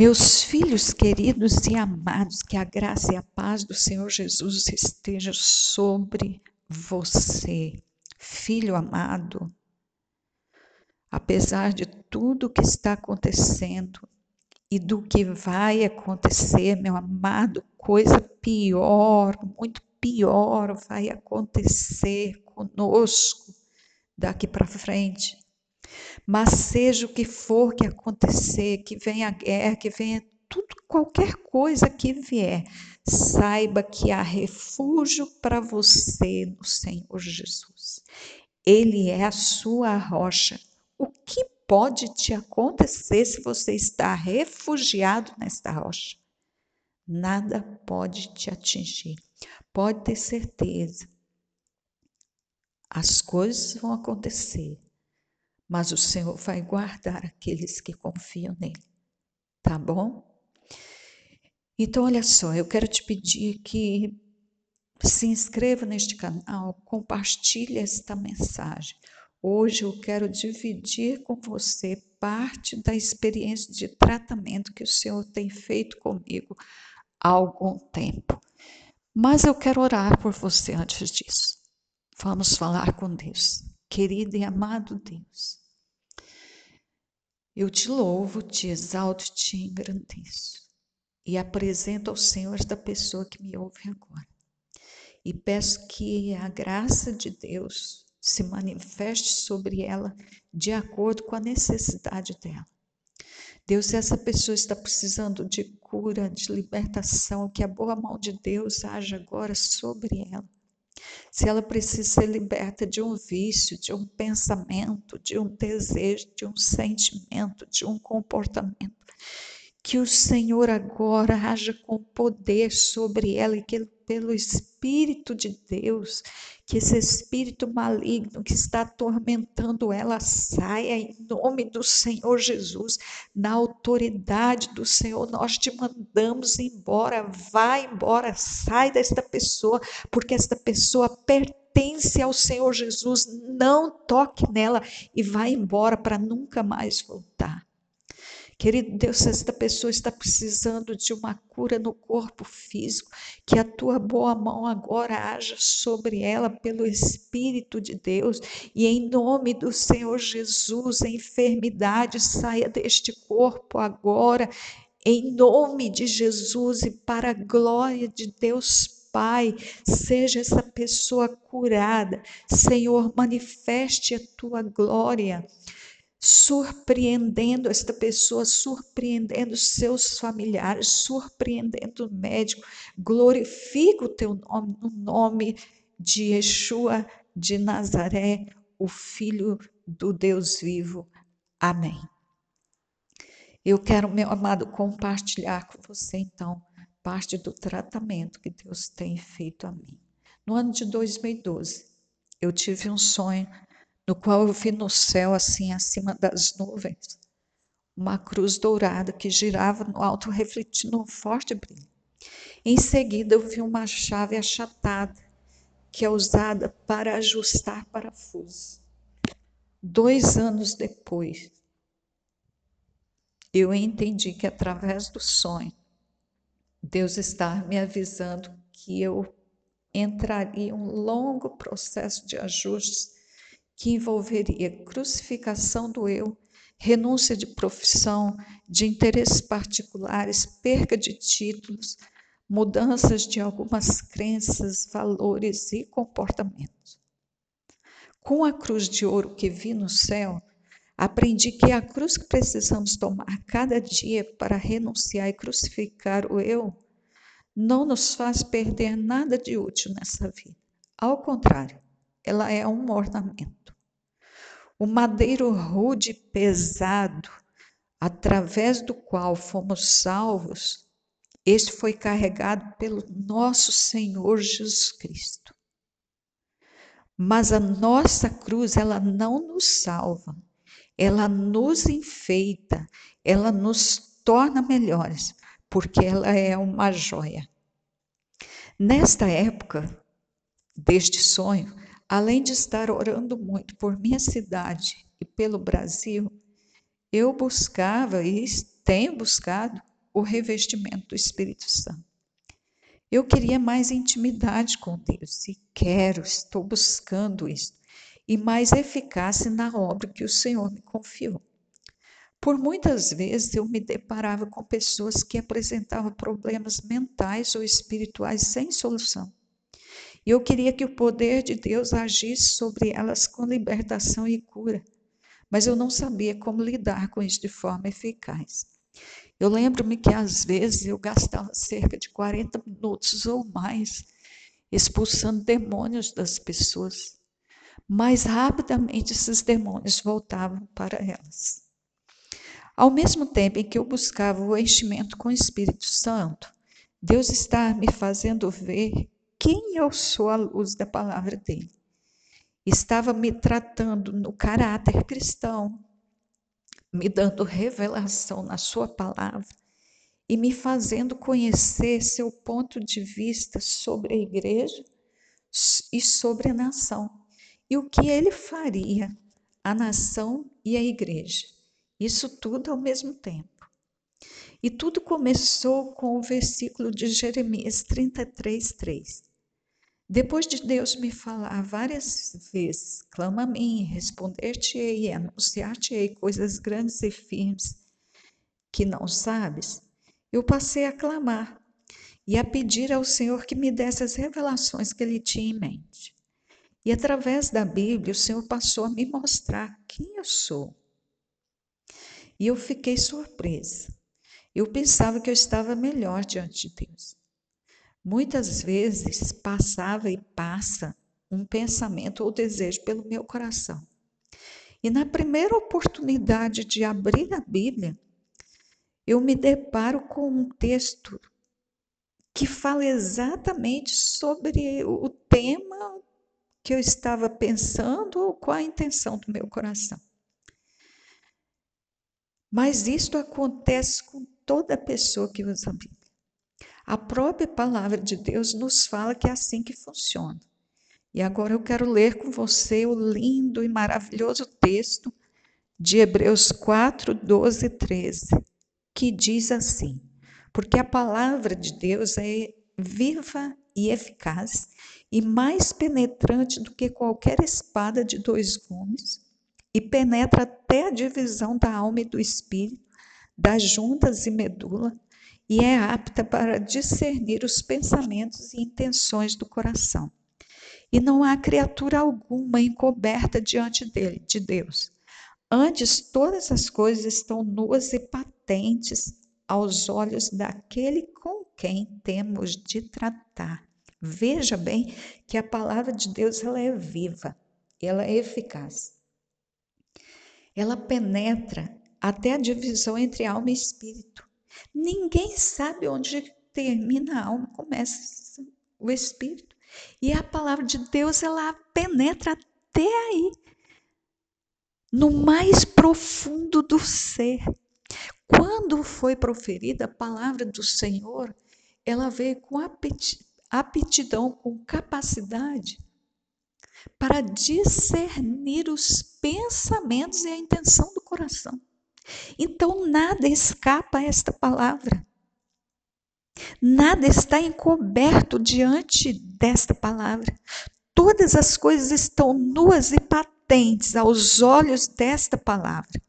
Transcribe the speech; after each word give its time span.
Meus 0.00 0.44
filhos 0.44 0.92
queridos 0.92 1.66
e 1.66 1.74
amados, 1.74 2.40
que 2.40 2.56
a 2.56 2.62
graça 2.62 3.12
e 3.12 3.16
a 3.16 3.22
paz 3.34 3.64
do 3.64 3.74
Senhor 3.74 4.08
Jesus 4.08 4.68
esteja 4.68 5.32
sobre 5.34 6.40
você, 6.68 7.82
filho 8.16 8.76
amado. 8.76 9.52
Apesar 11.10 11.72
de 11.72 11.84
tudo 11.84 12.48
que 12.48 12.60
está 12.60 12.92
acontecendo 12.92 14.08
e 14.70 14.78
do 14.78 15.02
que 15.02 15.24
vai 15.24 15.84
acontecer, 15.84 16.76
meu 16.76 16.96
amado, 16.96 17.64
coisa 17.76 18.20
pior, 18.20 19.36
muito 19.58 19.82
pior 20.00 20.76
vai 20.88 21.08
acontecer 21.08 22.40
conosco 22.44 23.52
daqui 24.16 24.46
para 24.46 24.64
frente. 24.64 25.36
Mas 26.26 26.50
seja 26.50 27.06
o 27.06 27.12
que 27.12 27.24
for 27.24 27.74
que 27.74 27.86
acontecer, 27.86 28.78
que 28.78 28.96
venha 28.96 29.28
a 29.28 29.32
guerra, 29.32 29.76
que 29.76 29.90
venha 29.90 30.22
tudo, 30.48 30.74
qualquer 30.86 31.34
coisa 31.36 31.88
que 31.90 32.12
vier, 32.12 32.64
saiba 33.06 33.82
que 33.82 34.10
há 34.10 34.22
refúgio 34.22 35.26
para 35.40 35.60
você 35.60 36.46
no 36.46 36.64
Senhor 36.64 37.18
Jesus. 37.18 38.02
Ele 38.64 39.08
é 39.08 39.24
a 39.24 39.32
sua 39.32 39.96
rocha. 39.96 40.60
O 40.98 41.06
que 41.06 41.44
pode 41.66 42.14
te 42.14 42.32
acontecer 42.34 43.24
se 43.24 43.42
você 43.42 43.74
está 43.74 44.14
refugiado 44.14 45.32
nesta 45.38 45.70
rocha? 45.70 46.16
Nada 47.06 47.62
pode 47.86 48.34
te 48.34 48.50
atingir. 48.50 49.16
Pode 49.72 50.04
ter 50.04 50.16
certeza. 50.16 51.08
As 52.90 53.20
coisas 53.20 53.74
vão 53.74 53.92
acontecer, 53.92 54.78
mas 55.68 55.92
o 55.92 55.96
Senhor 55.96 56.36
vai 56.36 56.62
guardar 56.62 57.24
aqueles 57.26 57.80
que 57.80 57.92
confiam 57.92 58.56
nele. 58.58 58.82
Tá 59.62 59.78
bom? 59.78 60.26
Então, 61.78 62.04
olha 62.04 62.22
só, 62.22 62.54
eu 62.54 62.66
quero 62.66 62.88
te 62.88 63.04
pedir 63.04 63.58
que 63.58 64.18
se 65.02 65.26
inscreva 65.26 65.86
neste 65.86 66.16
canal, 66.16 66.74
compartilhe 66.84 67.78
esta 67.78 68.16
mensagem. 68.16 68.96
Hoje 69.40 69.82
eu 69.82 70.00
quero 70.00 70.28
dividir 70.28 71.22
com 71.22 71.36
você 71.36 72.02
parte 72.18 72.82
da 72.82 72.94
experiência 72.94 73.72
de 73.72 73.86
tratamento 73.86 74.72
que 74.72 74.82
o 74.82 74.86
Senhor 74.86 75.24
tem 75.26 75.48
feito 75.48 75.96
comigo 75.98 76.56
há 77.20 77.28
algum 77.28 77.78
tempo. 77.78 78.40
Mas 79.14 79.44
eu 79.44 79.54
quero 79.54 79.80
orar 79.80 80.18
por 80.20 80.32
você 80.32 80.72
antes 80.72 81.10
disso. 81.10 81.58
Vamos 82.20 82.56
falar 82.56 82.94
com 82.94 83.14
Deus. 83.14 83.67
Querido 83.88 84.36
e 84.36 84.44
amado 84.44 84.98
Deus, 84.98 85.58
eu 87.56 87.70
te 87.70 87.88
louvo, 87.88 88.42
te 88.42 88.66
exalto, 88.68 89.24
te 89.34 89.56
engrandeço 89.56 90.68
e 91.24 91.38
apresento 91.38 92.10
ao 92.10 92.16
Senhor 92.16 92.54
esta 92.54 92.76
pessoa 92.76 93.24
que 93.24 93.42
me 93.42 93.56
ouve 93.56 93.88
agora. 93.88 94.28
E 95.24 95.32
peço 95.32 95.88
que 95.88 96.34
a 96.34 96.50
graça 96.50 97.12
de 97.12 97.30
Deus 97.30 98.04
se 98.20 98.44
manifeste 98.44 99.32
sobre 99.32 99.82
ela 99.82 100.14
de 100.52 100.70
acordo 100.70 101.24
com 101.24 101.34
a 101.34 101.40
necessidade 101.40 102.36
dela. 102.40 102.66
Deus, 103.66 103.94
essa 103.94 104.18
pessoa 104.18 104.54
está 104.54 104.76
precisando 104.76 105.48
de 105.48 105.64
cura, 105.80 106.28
de 106.28 106.52
libertação, 106.52 107.48
que 107.48 107.64
a 107.64 107.68
boa 107.68 107.96
mão 107.96 108.18
de 108.18 108.32
Deus 108.32 108.84
haja 108.84 109.16
agora 109.16 109.54
sobre 109.54 110.28
ela 110.30 110.46
se 111.30 111.48
ela 111.48 111.62
precisa 111.62 112.08
ser 112.08 112.26
liberta 112.26 112.86
de 112.86 113.00
um 113.00 113.16
vício, 113.16 113.78
de 113.78 113.92
um 113.92 114.06
pensamento, 114.06 115.18
de 115.18 115.38
um 115.38 115.46
desejo, 115.46 116.26
de 116.36 116.46
um 116.46 116.56
sentimento, 116.56 117.66
de 117.70 117.84
um 117.84 117.98
comportamento, 117.98 118.96
que 119.82 119.98
o 119.98 120.06
Senhor 120.06 120.68
agora 120.68 121.34
haja 121.34 121.72
com 121.86 121.98
poder 121.98 122.70
sobre 122.70 123.36
ela 123.36 123.56
e 123.56 123.62
que 123.62 123.84
pelo 124.06 124.32
Espírito 124.32 125.34
de 125.34 125.58
Deus, 125.68 126.22
que 126.68 126.76
esse 126.76 126.98
espírito 126.98 127.66
maligno 127.66 128.42
que 128.42 128.52
está 128.52 128.82
atormentando 128.82 129.90
ela 129.90 130.20
saia 130.20 130.98
em 130.98 131.16
nome 131.26 131.64
do 131.64 131.82
Senhor 131.82 132.36
Jesus, 132.38 132.98
na 133.34 133.52
autoridade 133.52 134.74
do 134.74 134.84
Senhor, 134.84 135.30
nós 135.30 135.56
te 135.56 135.74
mandamos 135.74 136.58
embora, 136.58 137.22
vai 137.50 137.86
embora, 137.86 138.34
sai 138.34 138.92
desta 138.92 139.22
pessoa, 139.22 139.80
porque 140.10 140.34
esta 140.34 140.54
pessoa 140.54 141.08
pertence 141.08 142.20
ao 142.20 142.34
Senhor 142.34 142.70
Jesus, 142.74 143.26
não 143.48 143.90
toque 143.90 144.44
nela 144.52 144.82
e 145.16 145.22
vai 145.22 145.52
embora 145.52 145.96
para 145.96 146.18
nunca 146.18 146.62
mais 146.62 147.00
voltar. 147.00 147.67
Querido 148.60 148.98
Deus, 148.98 149.18
se 149.18 149.30
esta 149.30 149.52
pessoa 149.52 149.88
está 149.88 150.10
precisando 150.10 150.96
de 150.96 151.12
uma 151.12 151.36
cura 151.48 151.78
no 151.78 151.94
corpo 151.94 152.42
físico, 152.42 153.08
que 153.46 153.56
a 153.56 153.62
tua 153.62 154.00
boa 154.00 154.34
mão 154.34 154.66
agora 154.66 155.32
haja 155.32 155.54
sobre 155.56 156.22
ela 156.22 156.50
pelo 156.50 156.84
Espírito 156.84 157.80
de 157.80 157.94
Deus 157.94 158.40
e 158.74 158.84
em 158.84 159.08
nome 159.08 159.54
do 159.54 159.72
Senhor 159.72 160.18
Jesus, 160.18 161.02
a 161.02 161.08
enfermidade 161.08 162.18
saia 162.18 162.68
deste 162.68 163.12
corpo 163.28 163.78
agora, 163.78 164.50
em 165.06 165.30
nome 165.30 165.88
de 165.88 166.08
Jesus 166.08 166.82
e 166.82 166.90
para 166.90 167.30
a 167.30 167.34
glória 167.34 168.08
de 168.08 168.34
Deus 168.40 168.98
Pai, 169.12 169.54
seja 169.84 170.40
essa 170.40 170.62
pessoa 170.62 171.28
curada. 171.28 172.22
Senhor, 172.46 173.12
manifeste 173.16 174.16
a 174.16 174.20
tua 174.36 174.62
glória 174.62 175.46
surpreendendo 176.20 177.68
esta 177.68 177.92
pessoa, 177.92 178.44
surpreendendo 178.44 179.56
seus 179.56 180.18
familiares, 180.18 180.88
surpreendendo 180.88 182.06
o 182.06 182.12
médico. 182.12 182.66
Glorifica 182.96 184.04
o 184.04 184.08
teu 184.08 184.34
nome 184.34 184.76
no 184.80 184.90
nome 184.90 185.56
de 185.98 186.34
Yeshua 186.34 187.06
de 187.34 187.56
Nazaré, 187.58 188.46
o 188.78 188.88
Filho 188.88 189.58
do 189.86 190.12
Deus 190.12 190.60
vivo. 190.60 191.08
Amém. 191.60 192.00
Eu 193.64 193.78
quero, 193.78 194.08
meu 194.08 194.30
amado, 194.30 194.66
compartilhar 194.66 195.68
com 195.68 195.78
você, 195.86 196.18
então, 196.18 196.62
parte 197.02 197.36
do 197.36 197.52
tratamento 197.52 198.40
que 198.40 198.50
Deus 198.50 198.88
tem 198.88 199.16
feito 199.16 199.66
a 199.66 199.72
mim. 199.72 200.00
No 200.46 200.54
ano 200.54 200.72
de 200.72 200.84
2012, 200.84 201.86
eu 202.40 202.52
tive 202.52 202.88
um 202.88 202.96
sonho 202.96 203.46
no 204.08 204.14
qual 204.14 204.46
eu 204.46 204.54
vi 204.54 204.72
no 204.72 204.88
céu, 204.88 205.34
assim, 205.34 205.70
acima 205.70 206.14
das 206.14 206.56
nuvens, 206.56 207.18
uma 207.94 208.16
cruz 208.16 208.56
dourada 208.56 209.12
que 209.12 209.28
girava 209.28 209.84
no 209.84 210.02
alto, 210.02 210.30
refletindo 210.30 210.98
um 210.98 211.06
forte 211.06 211.54
brilho. 211.54 211.86
Em 212.64 212.78
seguida, 212.78 213.34
eu 213.34 213.46
vi 213.46 213.60
uma 213.60 213.86
chave 213.86 214.34
achatada, 214.34 215.14
que 215.92 216.06
é 216.06 216.08
usada 216.08 216.70
para 216.86 217.16
ajustar 217.16 217.84
parafusos. 217.90 218.80
Dois 219.82 220.38
anos 220.38 220.74
depois, 220.74 221.52
eu 223.52 223.74
entendi 223.74 224.32
que 224.32 224.46
através 224.46 225.10
do 225.10 225.20
sonho, 225.20 225.72
Deus 226.82 227.18
está 227.18 227.56
me 227.66 227.78
avisando 227.78 228.50
que 228.72 229.02
eu 229.02 229.34
entraria 229.92 230.68
em 230.68 230.72
um 230.72 230.86
longo 230.86 231.58
processo 231.58 232.26
de 232.26 232.38
ajustes 232.38 233.17
que 233.78 233.92
envolveria 233.92 234.84
crucificação 234.84 235.88
do 235.88 236.08
eu, 236.08 236.36
renúncia 236.76 237.36
de 237.36 237.46
profissão, 237.46 238.36
de 238.68 238.84
interesses 238.86 239.40
particulares, 239.40 240.44
perca 240.44 240.96
de 240.96 241.14
títulos, 241.14 241.96
mudanças 242.48 243.24
de 243.24 243.40
algumas 243.40 244.02
crenças, 244.02 244.88
valores 244.92 245.72
e 245.72 245.84
comportamentos. 245.84 246.98
Com 248.20 248.44
a 248.44 248.52
cruz 248.52 248.88
de 248.88 249.06
ouro 249.06 249.36
que 249.36 249.48
vi 249.48 249.72
no 249.72 249.88
céu, 249.88 250.42
aprendi 250.96 251.52
que 251.52 251.70
a 251.70 251.80
cruz 251.80 252.16
que 252.16 252.26
precisamos 252.26 252.96
tomar 252.96 253.44
cada 253.46 253.80
dia 253.80 254.24
para 254.24 254.56
renunciar 254.56 255.28
e 255.28 255.32
crucificar 255.32 256.30
o 256.32 256.40
eu 256.40 256.76
não 257.54 257.86
nos 257.86 258.16
faz 258.16 258.42
perder 258.42 258.96
nada 258.96 259.38
de 259.38 259.56
útil 259.56 259.92
nessa 259.94 260.28
vida. 260.30 260.56
Ao 260.96 261.22
contrário, 261.22 261.80
ela 262.28 262.50
é 262.50 262.66
um 262.66 262.90
ornamento. 262.90 263.74
O 264.78 264.86
madeiro 264.86 265.50
rude 265.50 266.10
e 266.10 266.14
pesado, 266.14 267.30
através 267.98 268.82
do 268.82 268.94
qual 268.94 269.34
fomos 269.34 270.00
salvos, 270.02 270.86
este 271.44 271.72
foi 271.72 271.94
carregado 271.94 272.76
pelo 272.76 273.02
nosso 273.08 273.72
Senhor 273.72 274.36
Jesus 274.36 274.92
Cristo. 274.92 275.54
Mas 277.16 277.50
a 277.50 277.58
nossa 277.58 278.28
cruz, 278.28 278.76
ela 278.76 279.00
não 279.00 279.40
nos 279.40 279.82
salva, 279.82 280.36
ela 280.96 281.26
nos 281.26 281.86
enfeita, 281.86 282.86
ela 283.24 283.50
nos 283.50 284.20
torna 284.22 284.60
melhores, 284.60 285.34
porque 285.70 286.04
ela 286.04 286.28
é 286.28 286.56
uma 286.56 286.92
joia. 286.92 287.48
Nesta 288.78 289.26
época 289.26 290.04
deste 290.76 291.20
sonho, 291.20 291.74
além 292.08 292.42
de 292.42 292.52
estar 292.52 292.90
orando 292.90 293.36
muito 293.36 293.76
por 293.76 293.98
minha 293.98 294.18
cidade 294.18 295.06
e 295.20 295.24
pelo 295.24 295.58
Brasil, 295.58 296.30
eu 297.12 297.32
buscava 297.32 298.24
e 298.24 298.44
tenho 298.82 299.16
buscado 299.16 299.80
o 300.14 300.22
revestimento 300.22 301.08
do 301.08 301.14
Espírito 301.14 301.70
Santo. 301.70 302.04
Eu 303.10 303.24
queria 303.24 303.58
mais 303.58 303.90
intimidade 303.90 304.78
com 304.78 304.98
Deus 304.98 305.48
e 305.48 305.58
quero, 305.74 306.22
estou 306.22 306.62
buscando 306.62 307.48
isso, 307.48 307.72
e 308.26 308.36
mais 308.36 308.72
eficácia 308.72 309.50
na 309.50 309.74
obra 309.74 310.08
que 310.08 310.24
o 310.24 310.28
Senhor 310.28 310.70
me 310.70 310.82
confiou. 310.82 311.42
Por 312.40 312.56
muitas 312.56 313.10
vezes 313.10 313.54
eu 313.54 313.64
me 313.66 313.80
deparava 313.80 314.46
com 314.46 314.62
pessoas 314.62 315.22
que 315.22 315.38
apresentavam 315.38 316.12
problemas 316.12 316.80
mentais 316.82 317.54
ou 317.54 317.62
espirituais 317.62 318.42
sem 318.42 318.70
solução. 318.70 319.32
E 320.28 320.30
eu 320.30 320.42
queria 320.42 320.74
que 320.74 320.84
o 320.84 320.94
poder 320.94 321.42
de 321.42 321.54
Deus 321.54 321.94
agisse 321.94 322.50
sobre 322.50 322.90
elas 322.90 323.26
com 323.26 323.46
libertação 323.46 324.28
e 324.28 324.42
cura, 324.42 324.84
mas 325.50 325.66
eu 325.66 325.74
não 325.74 325.88
sabia 325.88 326.34
como 326.34 326.62
lidar 326.62 327.08
com 327.08 327.22
isso 327.22 327.40
de 327.40 327.48
forma 327.48 327.88
eficaz. 327.88 328.66
Eu 329.40 329.48
lembro-me 329.48 329.96
que 329.96 330.12
às 330.12 330.44
vezes 330.44 330.84
eu 330.84 330.98
gastava 330.98 331.48
cerca 331.54 331.96
de 331.96 332.10
40 332.10 332.62
minutos 332.66 333.24
ou 333.24 333.42
mais 333.42 334.04
expulsando 334.70 335.42
demônios 335.42 336.12
das 336.12 336.38
pessoas. 336.38 337.18
Mais 337.88 338.24
rapidamente 338.24 339.14
esses 339.14 339.40
demônios 339.40 340.02
voltavam 340.02 340.68
para 340.74 340.98
elas. 340.98 341.62
Ao 342.76 342.90
mesmo 342.90 343.24
tempo 343.24 343.60
em 343.60 343.64
que 343.64 343.78
eu 343.78 343.84
buscava 343.86 344.42
o 344.42 344.54
enchimento 344.54 345.16
com 345.16 345.30
o 345.30 345.32
Espírito 345.32 345.86
Santo, 345.86 346.52
Deus 347.00 347.30
está 347.30 347.72
me 347.72 347.90
fazendo 347.90 348.50
ver 348.50 349.08
quem 349.38 349.76
eu 349.76 349.92
sou 349.92 350.28
à 350.28 350.36
luz 350.36 350.74
da 350.74 350.84
palavra 350.84 351.36
dele. 351.36 351.70
Estava 352.66 353.12
me 353.12 353.32
tratando 353.32 354.12
no 354.12 354.32
caráter 354.32 355.04
cristão, 355.04 355.78
me 356.92 357.08
dando 357.08 357.44
revelação 357.44 358.42
na 358.42 358.58
Sua 358.58 358.88
palavra 358.88 359.46
e 360.28 360.36
me 360.36 360.52
fazendo 360.52 361.16
conhecer 361.16 362.02
seu 362.02 362.30
ponto 362.30 362.80
de 362.80 363.00
vista 363.00 363.60
sobre 363.60 364.14
a 364.14 364.16
igreja 364.18 364.84
e 365.92 366.00
sobre 366.00 366.50
a 366.50 366.54
nação. 366.54 367.08
E 367.70 367.76
o 367.76 367.88
que 367.88 368.08
ele 368.08 368.30
faria, 368.30 369.16
a 369.62 369.74
nação 369.74 370.50
e 370.64 370.76
a 370.76 370.82
igreja. 370.82 371.46
Isso 371.98 372.28
tudo 372.28 372.70
ao 372.70 372.76
mesmo 372.76 373.14
tempo. 373.14 373.48
E 374.62 374.68
tudo 374.68 375.00
começou 375.00 375.92
com 375.92 376.18
o 376.18 376.22
versículo 376.22 376.90
de 376.90 377.06
Jeremias 377.06 377.82
33, 377.84 378.72
3. 378.72 379.27
Depois 380.10 380.46
de 380.46 380.62
Deus 380.66 380.96
me 380.96 381.10
falar 381.10 381.62
várias 381.62 382.50
vezes, 382.50 383.02
clama 383.10 383.42
a 383.42 383.46
mim, 383.46 383.82
responder-te-ei 383.82 385.12
anunciar-te-ei 385.12 386.14
coisas 386.14 386.58
grandes 386.58 387.02
e 387.02 387.10
firmes 387.10 387.76
que 388.72 388.86
não 388.86 389.06
sabes, 389.06 389.82
eu 390.32 390.42
passei 390.42 390.86
a 390.86 390.92
clamar 390.92 391.60
e 392.26 392.38
a 392.38 392.44
pedir 392.44 392.90
ao 392.90 393.04
Senhor 393.04 393.44
que 393.44 393.54
me 393.54 393.70
desse 393.70 394.02
as 394.02 394.14
revelações 394.14 394.92
que 394.94 395.02
ele 395.02 395.20
tinha 395.20 395.50
em 395.50 395.58
mente. 395.58 396.14
E 396.84 396.92
através 396.92 397.50
da 397.50 397.64
Bíblia, 397.64 398.12
o 398.12 398.14
Senhor 398.14 398.46
passou 398.46 398.84
a 398.84 398.90
me 398.90 399.04
mostrar 399.04 399.78
quem 399.86 400.16
eu 400.16 400.24
sou. 400.24 400.74
E 402.40 402.46
eu 402.46 402.56
fiquei 402.56 402.96
surpresa. 402.96 403.92
Eu 404.54 404.66
pensava 404.66 405.20
que 405.20 405.28
eu 405.28 405.34
estava 405.34 405.74
melhor 405.74 406.24
diante 406.24 406.68
de 406.68 406.86
Deus. 406.86 407.17
Muitas 408.04 408.62
vezes 408.62 409.32
passava 409.32 410.10
e 410.10 410.18
passa 410.18 410.96
um 411.30 411.44
pensamento 411.44 412.24
ou 412.24 412.32
desejo 412.32 412.82
pelo 412.84 413.06
meu 413.06 413.24
coração. 413.24 413.86
E 414.82 414.90
na 414.90 415.04
primeira 415.04 415.56
oportunidade 415.56 416.64
de 416.64 416.84
abrir 416.84 417.32
a 417.34 417.40
Bíblia, 417.40 417.98
eu 419.06 419.20
me 419.20 419.34
deparo 419.34 420.00
com 420.02 420.28
um 420.28 420.48
texto 420.48 421.20
que 422.32 422.46
fala 422.46 422.84
exatamente 422.84 423.90
sobre 423.96 424.84
o 424.84 425.08
tema 425.08 426.00
que 426.62 426.72
eu 426.72 426.78
estava 426.78 427.28
pensando 427.28 428.20
ou 428.20 428.34
qual 428.34 428.58
a 428.58 428.62
intenção 428.62 429.18
do 429.18 429.32
meu 429.32 429.48
coração. 429.48 429.98
Mas 432.50 432.86
isto 432.86 433.18
acontece 433.18 434.04
com 434.04 434.24
toda 434.46 434.76
pessoa 434.76 435.30
que 435.32 435.44
usa 435.44 435.70
a 435.70 435.72
Bíblia. 435.72 435.97
A 436.88 436.96
própria 436.96 437.46
palavra 437.46 438.00
de 438.00 438.16
Deus 438.16 438.54
nos 438.54 438.86
fala 438.86 439.14
que 439.14 439.28
é 439.28 439.30
assim 439.30 439.62
que 439.62 439.76
funciona. 439.76 440.40
E 441.12 441.20
agora 441.20 441.52
eu 441.52 441.60
quero 441.60 441.84
ler 441.84 442.14
com 442.14 442.30
você 442.30 442.86
o 442.86 442.94
lindo 442.94 443.62
e 443.62 443.68
maravilhoso 443.68 444.46
texto 444.46 445.12
de 445.78 445.98
Hebreus 445.98 446.50
4, 446.50 447.12
12 447.12 447.66
e 447.66 447.68
13, 447.68 448.26
que 448.94 449.10
diz 449.10 449.52
assim: 449.52 450.00
Porque 450.50 450.78
a 450.78 450.84
palavra 450.84 451.54
de 451.54 451.78
Deus 451.78 452.16
é 452.16 452.54
viva 452.78 453.54
e 453.76 453.90
eficaz 453.90 454.68
e 455.12 455.20
mais 455.20 455.74
penetrante 455.74 456.58
do 456.58 456.72
que 456.72 456.88
qualquer 456.88 457.38
espada 457.44 458.02
de 458.02 458.18
dois 458.18 458.56
gumes, 458.56 459.20
e 459.74 459.80
penetra 459.82 460.44
até 460.44 460.86
a 460.86 460.90
divisão 460.90 461.58
da 461.58 461.70
alma 461.70 462.00
e 462.00 462.06
do 462.06 462.18
espírito, 462.18 462.80
das 463.36 463.62
juntas 463.62 464.26
e 464.26 464.30
medula 464.30 464.98
e 465.48 465.64
é 465.64 465.78
apta 465.78 466.22
para 466.22 466.58
discernir 466.58 467.42
os 467.42 467.62
pensamentos 467.62 468.52
e 468.52 468.60
intenções 468.60 469.34
do 469.34 469.46
coração. 469.46 470.12
E 470.92 471.00
não 471.00 471.24
há 471.24 471.36
criatura 471.36 472.00
alguma 472.00 472.60
encoberta 472.60 473.40
diante 473.40 473.84
dele, 473.86 474.22
de 474.26 474.38
Deus. 474.38 474.92
Antes, 475.50 476.00
todas 476.00 476.52
as 476.52 476.68
coisas 476.68 477.06
estão 477.06 477.42
nuas 477.42 477.94
e 477.94 477.98
patentes 477.98 479.14
aos 479.46 479.88
olhos 479.88 480.28
daquele 480.28 481.02
com 481.22 481.46
quem 481.56 481.86
temos 482.04 482.54
de 482.54 482.82
tratar. 482.82 483.66
Veja 484.00 484.56
bem 484.56 484.94
que 485.26 485.38
a 485.38 485.42
palavra 485.42 485.92
de 485.92 486.10
Deus 486.10 486.44
ela 486.44 486.60
é 486.60 486.76
viva, 486.76 487.34
ela 487.80 488.04
é 488.04 488.16
eficaz. 488.16 488.92
Ela 490.54 490.76
penetra 490.76 491.74
até 491.98 492.34
a 492.34 492.38
divisão 492.38 492.98
entre 492.98 493.24
alma 493.24 493.50
e 493.50 493.54
espírito 493.54 494.27
Ninguém 494.74 495.36
sabe 495.36 495.88
onde 495.88 496.32
termina 496.52 497.20
a 497.20 497.26
alma, 497.26 497.46
começa 497.48 498.42
o 498.78 498.90
espírito. 498.90 499.56
E 500.00 500.12
a 500.12 500.22
palavra 500.22 500.64
de 500.64 500.78
Deus, 500.78 501.22
ela 501.22 501.52
penetra 501.74 502.32
até 502.32 502.86
aí, 503.08 503.32
no 504.92 505.10
mais 505.10 505.64
profundo 505.64 506.62
do 506.62 506.78
ser. 506.78 507.40
Quando 508.26 508.82
foi 508.82 509.16
proferida 509.16 509.84
a 509.84 509.88
palavra 509.88 510.44
do 510.44 510.62
Senhor, 510.62 511.34
ela 511.84 512.10
veio 512.10 512.40
com 512.40 512.58
aptidão, 513.50 514.32
com 514.32 514.58
capacidade 514.64 515.78
para 516.98 517.20
discernir 517.20 518.68
os 518.68 519.02
pensamentos 519.20 520.24
e 520.24 520.28
a 520.28 520.36
intenção 520.36 520.92
do 520.94 521.00
coração. 521.00 521.60
Então, 522.38 522.86
nada 522.86 523.28
escapa 523.28 523.98
a 523.98 524.04
esta 524.04 524.32
palavra. 524.32 525.06
Nada 526.60 527.06
está 527.06 527.40
encoberto 527.40 528.38
diante 528.38 529.12
desta 529.12 529.74
palavra. 529.74 530.32
Todas 530.94 531.34
as 531.34 531.56
coisas 531.56 531.90
estão 531.90 532.32
nuas 532.32 532.92
e 532.92 533.00
patentes 533.00 533.96
aos 533.96 534.40
olhos 534.40 534.86
desta 534.86 535.36
palavra. 535.36 536.00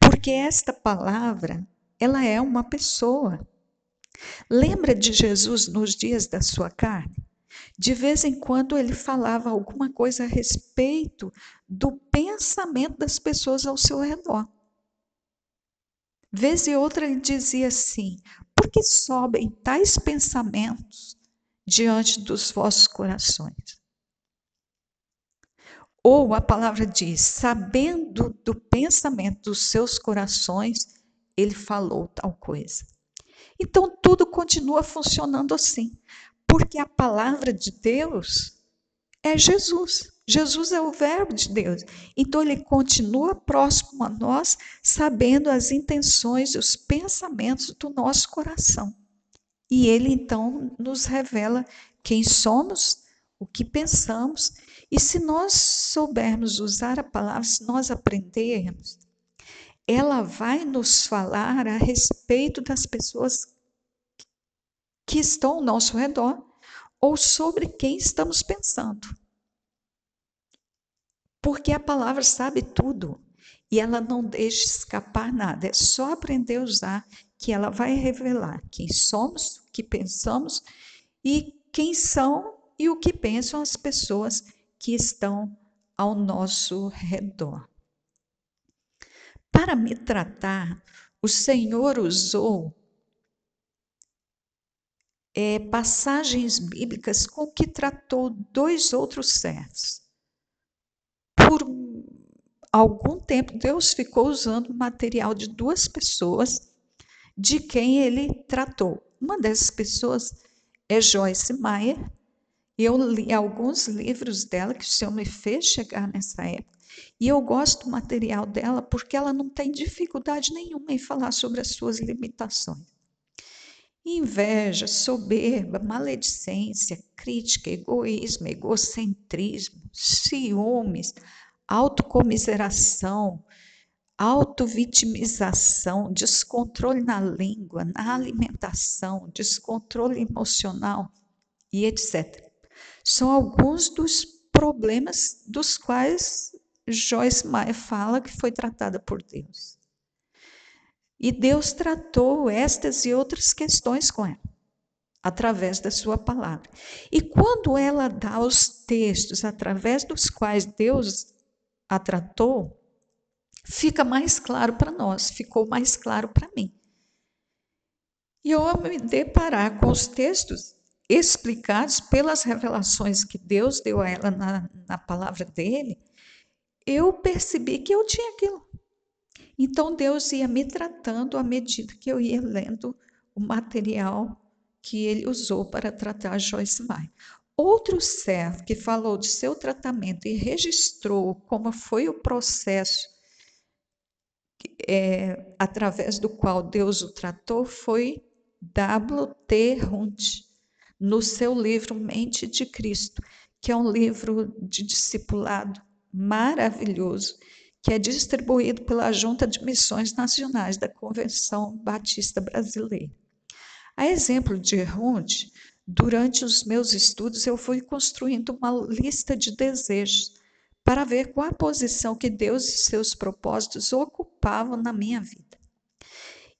Porque 0.00 0.30
esta 0.30 0.72
palavra, 0.72 1.66
ela 1.98 2.24
é 2.24 2.40
uma 2.40 2.64
pessoa. 2.64 3.46
Lembra 4.50 4.94
de 4.94 5.12
Jesus 5.12 5.68
nos 5.68 5.94
dias 5.94 6.26
da 6.26 6.40
sua 6.40 6.70
carne? 6.70 7.16
De 7.78 7.92
vez 7.92 8.24
em 8.24 8.38
quando 8.38 8.78
ele 8.78 8.94
falava 8.94 9.50
alguma 9.50 9.90
coisa 9.90 10.24
a 10.24 10.26
respeito 10.26 11.32
do 11.68 11.92
pensamento 12.10 12.98
das 12.98 13.18
pessoas 13.18 13.66
ao 13.66 13.76
seu 13.76 14.00
redor. 14.00 14.48
Vez 16.38 16.66
e 16.66 16.76
outra 16.76 17.06
ele 17.06 17.18
dizia 17.18 17.68
assim: 17.68 18.18
Por 18.54 18.70
que 18.70 18.82
sobem 18.82 19.48
tais 19.48 19.96
pensamentos 19.96 21.16
diante 21.66 22.20
dos 22.20 22.50
vossos 22.50 22.86
corações? 22.86 23.80
Ou 26.04 26.34
a 26.34 26.40
palavra 26.42 26.84
diz: 26.84 27.22
Sabendo 27.22 28.38
do 28.44 28.54
pensamento 28.54 29.48
dos 29.48 29.70
seus 29.70 29.98
corações, 29.98 31.00
ele 31.38 31.54
falou 31.54 32.06
tal 32.08 32.34
coisa. 32.34 32.84
Então 33.58 33.96
tudo 34.02 34.26
continua 34.26 34.82
funcionando 34.82 35.54
assim, 35.54 35.98
porque 36.46 36.78
a 36.78 36.84
palavra 36.84 37.50
de 37.50 37.70
Deus 37.70 38.62
é 39.22 39.38
Jesus. 39.38 40.12
Jesus 40.28 40.72
é 40.72 40.80
o 40.80 40.90
Verbo 40.90 41.32
de 41.32 41.48
Deus. 41.48 41.82
Então, 42.16 42.42
ele 42.42 42.56
continua 42.56 43.34
próximo 43.34 44.02
a 44.02 44.08
nós, 44.08 44.58
sabendo 44.82 45.48
as 45.48 45.70
intenções 45.70 46.54
e 46.54 46.58
os 46.58 46.74
pensamentos 46.74 47.72
do 47.78 47.90
nosso 47.90 48.28
coração. 48.30 48.92
E 49.70 49.86
ele, 49.86 50.12
então, 50.12 50.74
nos 50.78 51.04
revela 51.04 51.64
quem 52.02 52.24
somos, 52.24 53.04
o 53.38 53.46
que 53.46 53.64
pensamos. 53.64 54.54
E 54.90 54.98
se 54.98 55.20
nós 55.20 55.52
soubermos 55.52 56.58
usar 56.58 56.98
a 56.98 57.04
palavra, 57.04 57.44
se 57.44 57.64
nós 57.64 57.90
aprendermos, 57.90 58.98
ela 59.86 60.22
vai 60.22 60.64
nos 60.64 61.06
falar 61.06 61.68
a 61.68 61.76
respeito 61.76 62.60
das 62.60 62.84
pessoas 62.84 63.46
que 65.06 65.20
estão 65.20 65.54
ao 65.54 65.62
nosso 65.62 65.96
redor 65.96 66.44
ou 67.00 67.16
sobre 67.16 67.68
quem 67.68 67.96
estamos 67.96 68.42
pensando. 68.42 69.06
Porque 71.46 71.70
a 71.70 71.78
palavra 71.78 72.24
sabe 72.24 72.60
tudo 72.60 73.24
e 73.70 73.78
ela 73.78 74.00
não 74.00 74.20
deixa 74.20 74.64
escapar 74.64 75.32
nada. 75.32 75.68
É 75.68 75.72
só 75.72 76.12
aprender 76.12 76.56
a 76.56 76.64
usar 76.64 77.08
que 77.38 77.52
ela 77.52 77.70
vai 77.70 77.94
revelar 77.94 78.60
quem 78.68 78.92
somos, 78.92 79.58
o 79.58 79.70
que 79.70 79.84
pensamos 79.84 80.60
e 81.24 81.54
quem 81.72 81.94
são 81.94 82.58
e 82.76 82.88
o 82.88 82.98
que 82.98 83.12
pensam 83.12 83.62
as 83.62 83.76
pessoas 83.76 84.42
que 84.76 84.92
estão 84.92 85.56
ao 85.96 86.16
nosso 86.16 86.88
redor. 86.88 87.68
Para 89.52 89.76
me 89.76 89.94
tratar, 89.94 90.82
o 91.22 91.28
Senhor 91.28 91.96
usou 91.96 92.76
é, 95.32 95.60
passagens 95.60 96.58
bíblicas 96.58 97.24
com 97.24 97.46
que 97.46 97.68
tratou 97.68 98.30
dois 98.30 98.92
outros 98.92 99.30
servos. 99.34 100.05
Algum 102.76 103.18
tempo, 103.18 103.56
Deus 103.56 103.94
ficou 103.94 104.28
usando 104.28 104.74
material 104.74 105.32
de 105.32 105.48
duas 105.48 105.88
pessoas 105.88 106.60
de 107.34 107.58
quem 107.58 108.00
ele 108.02 108.34
tratou. 108.46 109.02
Uma 109.18 109.40
dessas 109.40 109.70
pessoas 109.70 110.30
é 110.86 111.00
Joyce 111.00 111.54
Meyer, 111.54 111.96
e 112.76 112.84
eu 112.84 112.98
li 112.98 113.32
alguns 113.32 113.88
livros 113.88 114.44
dela 114.44 114.74
que 114.74 114.84
o 114.84 114.86
Senhor 114.86 115.10
me 115.10 115.24
fez 115.24 115.64
chegar 115.64 116.06
nessa 116.12 116.44
época. 116.44 116.78
E 117.18 117.26
eu 117.26 117.40
gosto 117.40 117.86
do 117.86 117.90
material 117.90 118.44
dela 118.44 118.82
porque 118.82 119.16
ela 119.16 119.32
não 119.32 119.48
tem 119.48 119.72
dificuldade 119.72 120.52
nenhuma 120.52 120.92
em 120.92 120.98
falar 120.98 121.32
sobre 121.32 121.62
as 121.62 121.68
suas 121.68 121.98
limitações. 121.98 122.84
Inveja, 124.04 124.86
soberba, 124.86 125.78
maledicência, 125.78 127.02
crítica, 127.16 127.70
egoísmo, 127.70 128.46
egocentrismo, 128.46 129.80
ciúmes, 129.94 131.14
autocomiseração, 131.68 133.44
autovitimização, 134.18 136.12
descontrole 136.12 137.02
na 137.02 137.20
língua, 137.20 137.84
na 137.84 138.14
alimentação, 138.14 139.30
descontrole 139.34 140.20
emocional 140.20 141.12
e 141.72 141.84
etc. 141.84 142.50
São 143.04 143.30
alguns 143.30 143.90
dos 143.90 144.24
problemas 144.50 145.42
dos 145.46 145.76
quais 145.76 146.52
Joyce 146.88 147.46
Meyer 147.46 147.74
fala 147.74 148.20
que 148.20 148.30
foi 148.30 148.50
tratada 148.50 148.98
por 148.98 149.22
Deus. 149.22 149.76
E 151.18 151.32
Deus 151.32 151.72
tratou 151.72 152.48
estas 152.48 153.04
e 153.04 153.14
outras 153.14 153.52
questões 153.52 154.10
com 154.10 154.24
ela, 154.26 154.38
através 155.22 155.80
da 155.80 155.90
sua 155.90 156.18
palavra. 156.18 156.70
E 157.10 157.20
quando 157.20 157.76
ela 157.76 158.08
dá 158.08 158.38
os 158.38 158.68
textos 158.68 159.44
através 159.44 160.04
dos 160.04 160.28
quais 160.28 160.66
Deus 160.66 161.34
a 161.88 161.98
tratou, 161.98 162.80
fica 163.64 164.04
mais 164.04 164.38
claro 164.38 164.76
para 164.76 164.90
nós, 164.90 165.30
ficou 165.30 165.66
mais 165.66 165.96
claro 165.96 166.28
para 166.28 166.50
mim. 166.56 166.72
E 168.44 168.50
eu, 168.50 168.62
ao 168.62 168.80
me 168.80 168.98
deparar 168.98 169.80
com 169.80 169.90
os 169.90 170.06
textos 170.06 170.76
explicados 171.08 172.00
pelas 172.00 172.42
revelações 172.42 173.24
que 173.24 173.38
Deus 173.38 173.80
deu 173.80 174.00
a 174.00 174.08
ela 174.08 174.30
na, 174.30 174.70
na 174.88 174.98
palavra 174.98 175.44
dele, 175.44 175.98
eu 176.86 177.12
percebi 177.12 177.78
que 177.78 177.92
eu 177.92 178.06
tinha 178.06 178.32
aquilo. 178.32 178.66
Então 179.58 179.94
Deus 179.96 180.32
ia 180.32 180.46
me 180.46 180.64
tratando 180.64 181.38
à 181.38 181.42
medida 181.42 181.94
que 181.94 182.10
eu 182.10 182.20
ia 182.20 182.40
lendo 182.40 182.96
o 183.34 183.40
material 183.40 184.40
que 184.82 185.04
ele 185.04 185.26
usou 185.26 185.64
para 185.64 185.90
tratar 185.90 186.38
Joyce 186.38 186.86
Meyer. 186.86 187.10
Outro 187.56 188.00
servo 188.00 188.64
que 188.64 188.74
falou 188.74 189.16
de 189.16 189.28
seu 189.28 189.54
tratamento 189.54 190.26
e 190.26 190.34
registrou 190.34 191.34
como 191.34 191.72
foi 191.72 192.08
o 192.08 192.20
processo 192.20 193.08
é, 194.88 195.54
através 195.58 196.18
do 196.18 196.28
qual 196.28 196.62
Deus 196.62 197.02
o 197.02 197.12
tratou 197.12 197.64
foi 197.64 198.22
W.T. 198.60 199.78
Hunt, 199.84 200.20
no 200.98 201.22
seu 201.22 201.54
livro 201.54 201.94
Mente 201.94 202.46
de 202.46 202.66
Cristo, 202.66 203.22
que 203.60 203.70
é 203.70 203.76
um 203.76 203.90
livro 203.90 204.54
de 204.60 204.82
discipulado 204.82 205.80
maravilhoso, 206.12 207.38
que 207.82 207.92
é 207.92 207.98
distribuído 207.98 208.82
pela 208.82 209.12
Junta 209.12 209.46
de 209.46 209.64
Missões 209.64 210.14
Nacionais 210.14 210.76
da 210.76 210.88
Convenção 210.88 211.76
Batista 211.76 212.40
Brasileira. 212.40 213.12
A 213.96 214.06
exemplo 214.06 214.58
de 214.58 214.82
Hunt, 214.82 215.50
durante 215.86 216.44
os 216.44 216.64
meus 216.64 216.92
estudos 216.92 217.46
eu 217.46 217.56
fui 217.56 217.80
construindo 217.80 218.50
uma 218.50 218.72
lista 218.88 219.36
de 219.36 219.54
desejos 219.54 220.34
para 220.82 221.04
ver 221.04 221.32
qual 221.32 221.48
a 221.48 221.54
posição 221.54 222.16
que 222.16 222.28
Deus 222.28 222.68
e 222.68 222.76
seus 222.78 223.14
propósitos 223.14 223.92
ocupavam 223.92 224.76
na 224.76 224.92
minha 224.92 225.20
vida. 225.20 225.56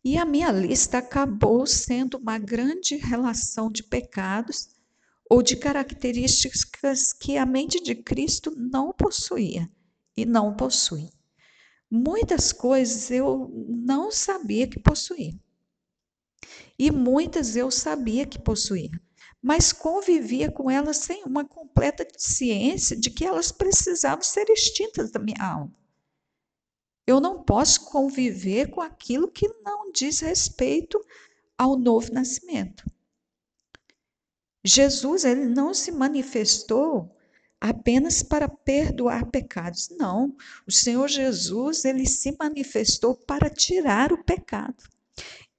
E 0.05 0.17
a 0.17 0.25
minha 0.25 0.53
lista 0.53 0.99
acabou 0.99 1.67
sendo 1.67 2.19
uma 2.19 2.39
grande 2.39 2.97
relação 2.97 3.71
de 3.71 3.83
pecados 3.83 4.69
ou 5.29 5.43
de 5.43 5.57
características 5.57 7.13
que 7.13 7.37
a 7.37 7.45
mente 7.45 7.83
de 7.83 7.97
Cristo 7.97 8.53
não 8.57 8.93
possuía 8.93 9.69
e 10.17 10.25
não 10.25 10.55
possui. 10.55 11.11
Muitas 11.91 12.53
coisas 12.53 13.11
eu 13.11 13.51
não 13.69 14.13
sabia 14.13 14.69
que 14.69 14.79
possuía. 14.79 15.35
E 16.79 16.93
muitas 16.93 17.57
eu 17.57 17.71
sabia 17.71 18.25
que 18.27 18.39
possuía 18.39 18.91
mas 19.47 19.73
convivia 19.73 20.51
com 20.51 20.69
elas 20.69 20.97
sem 20.97 21.23
uma 21.23 21.45
completa 21.45 22.05
ciência 22.19 22.97
de 22.97 23.09
que 23.09 23.25
elas 23.25 23.53
precisavam 23.53 24.25
ser 24.25 24.51
extintas 24.51 25.13
da 25.13 25.21
minha 25.21 25.41
alma. 25.41 25.73
Eu 27.07 27.21
não 27.21 27.45
posso 27.45 27.85
conviver 27.85 28.71
com 28.71 28.81
aquilo 28.81 29.31
que 29.31 29.47
não 29.63 29.93
diz 29.93 30.19
respeito 30.19 31.01
ao 31.57 31.79
novo 31.79 32.13
nascimento. 32.13 32.85
Jesus 34.65 35.25
ele 35.25 35.45
não 35.45 35.73
se 35.73 35.93
manifestou 35.93 37.17
apenas 37.61 38.25
para 38.25 38.49
perdoar 38.49 39.31
pecados. 39.31 39.91
Não, 39.91 40.37
o 40.67 40.73
Senhor 40.73 41.07
Jesus 41.07 41.85
ele 41.85 42.05
se 42.05 42.37
manifestou 42.37 43.15
para 43.15 43.49
tirar 43.49 44.13
o 44.13 44.25
pecado. 44.25 44.83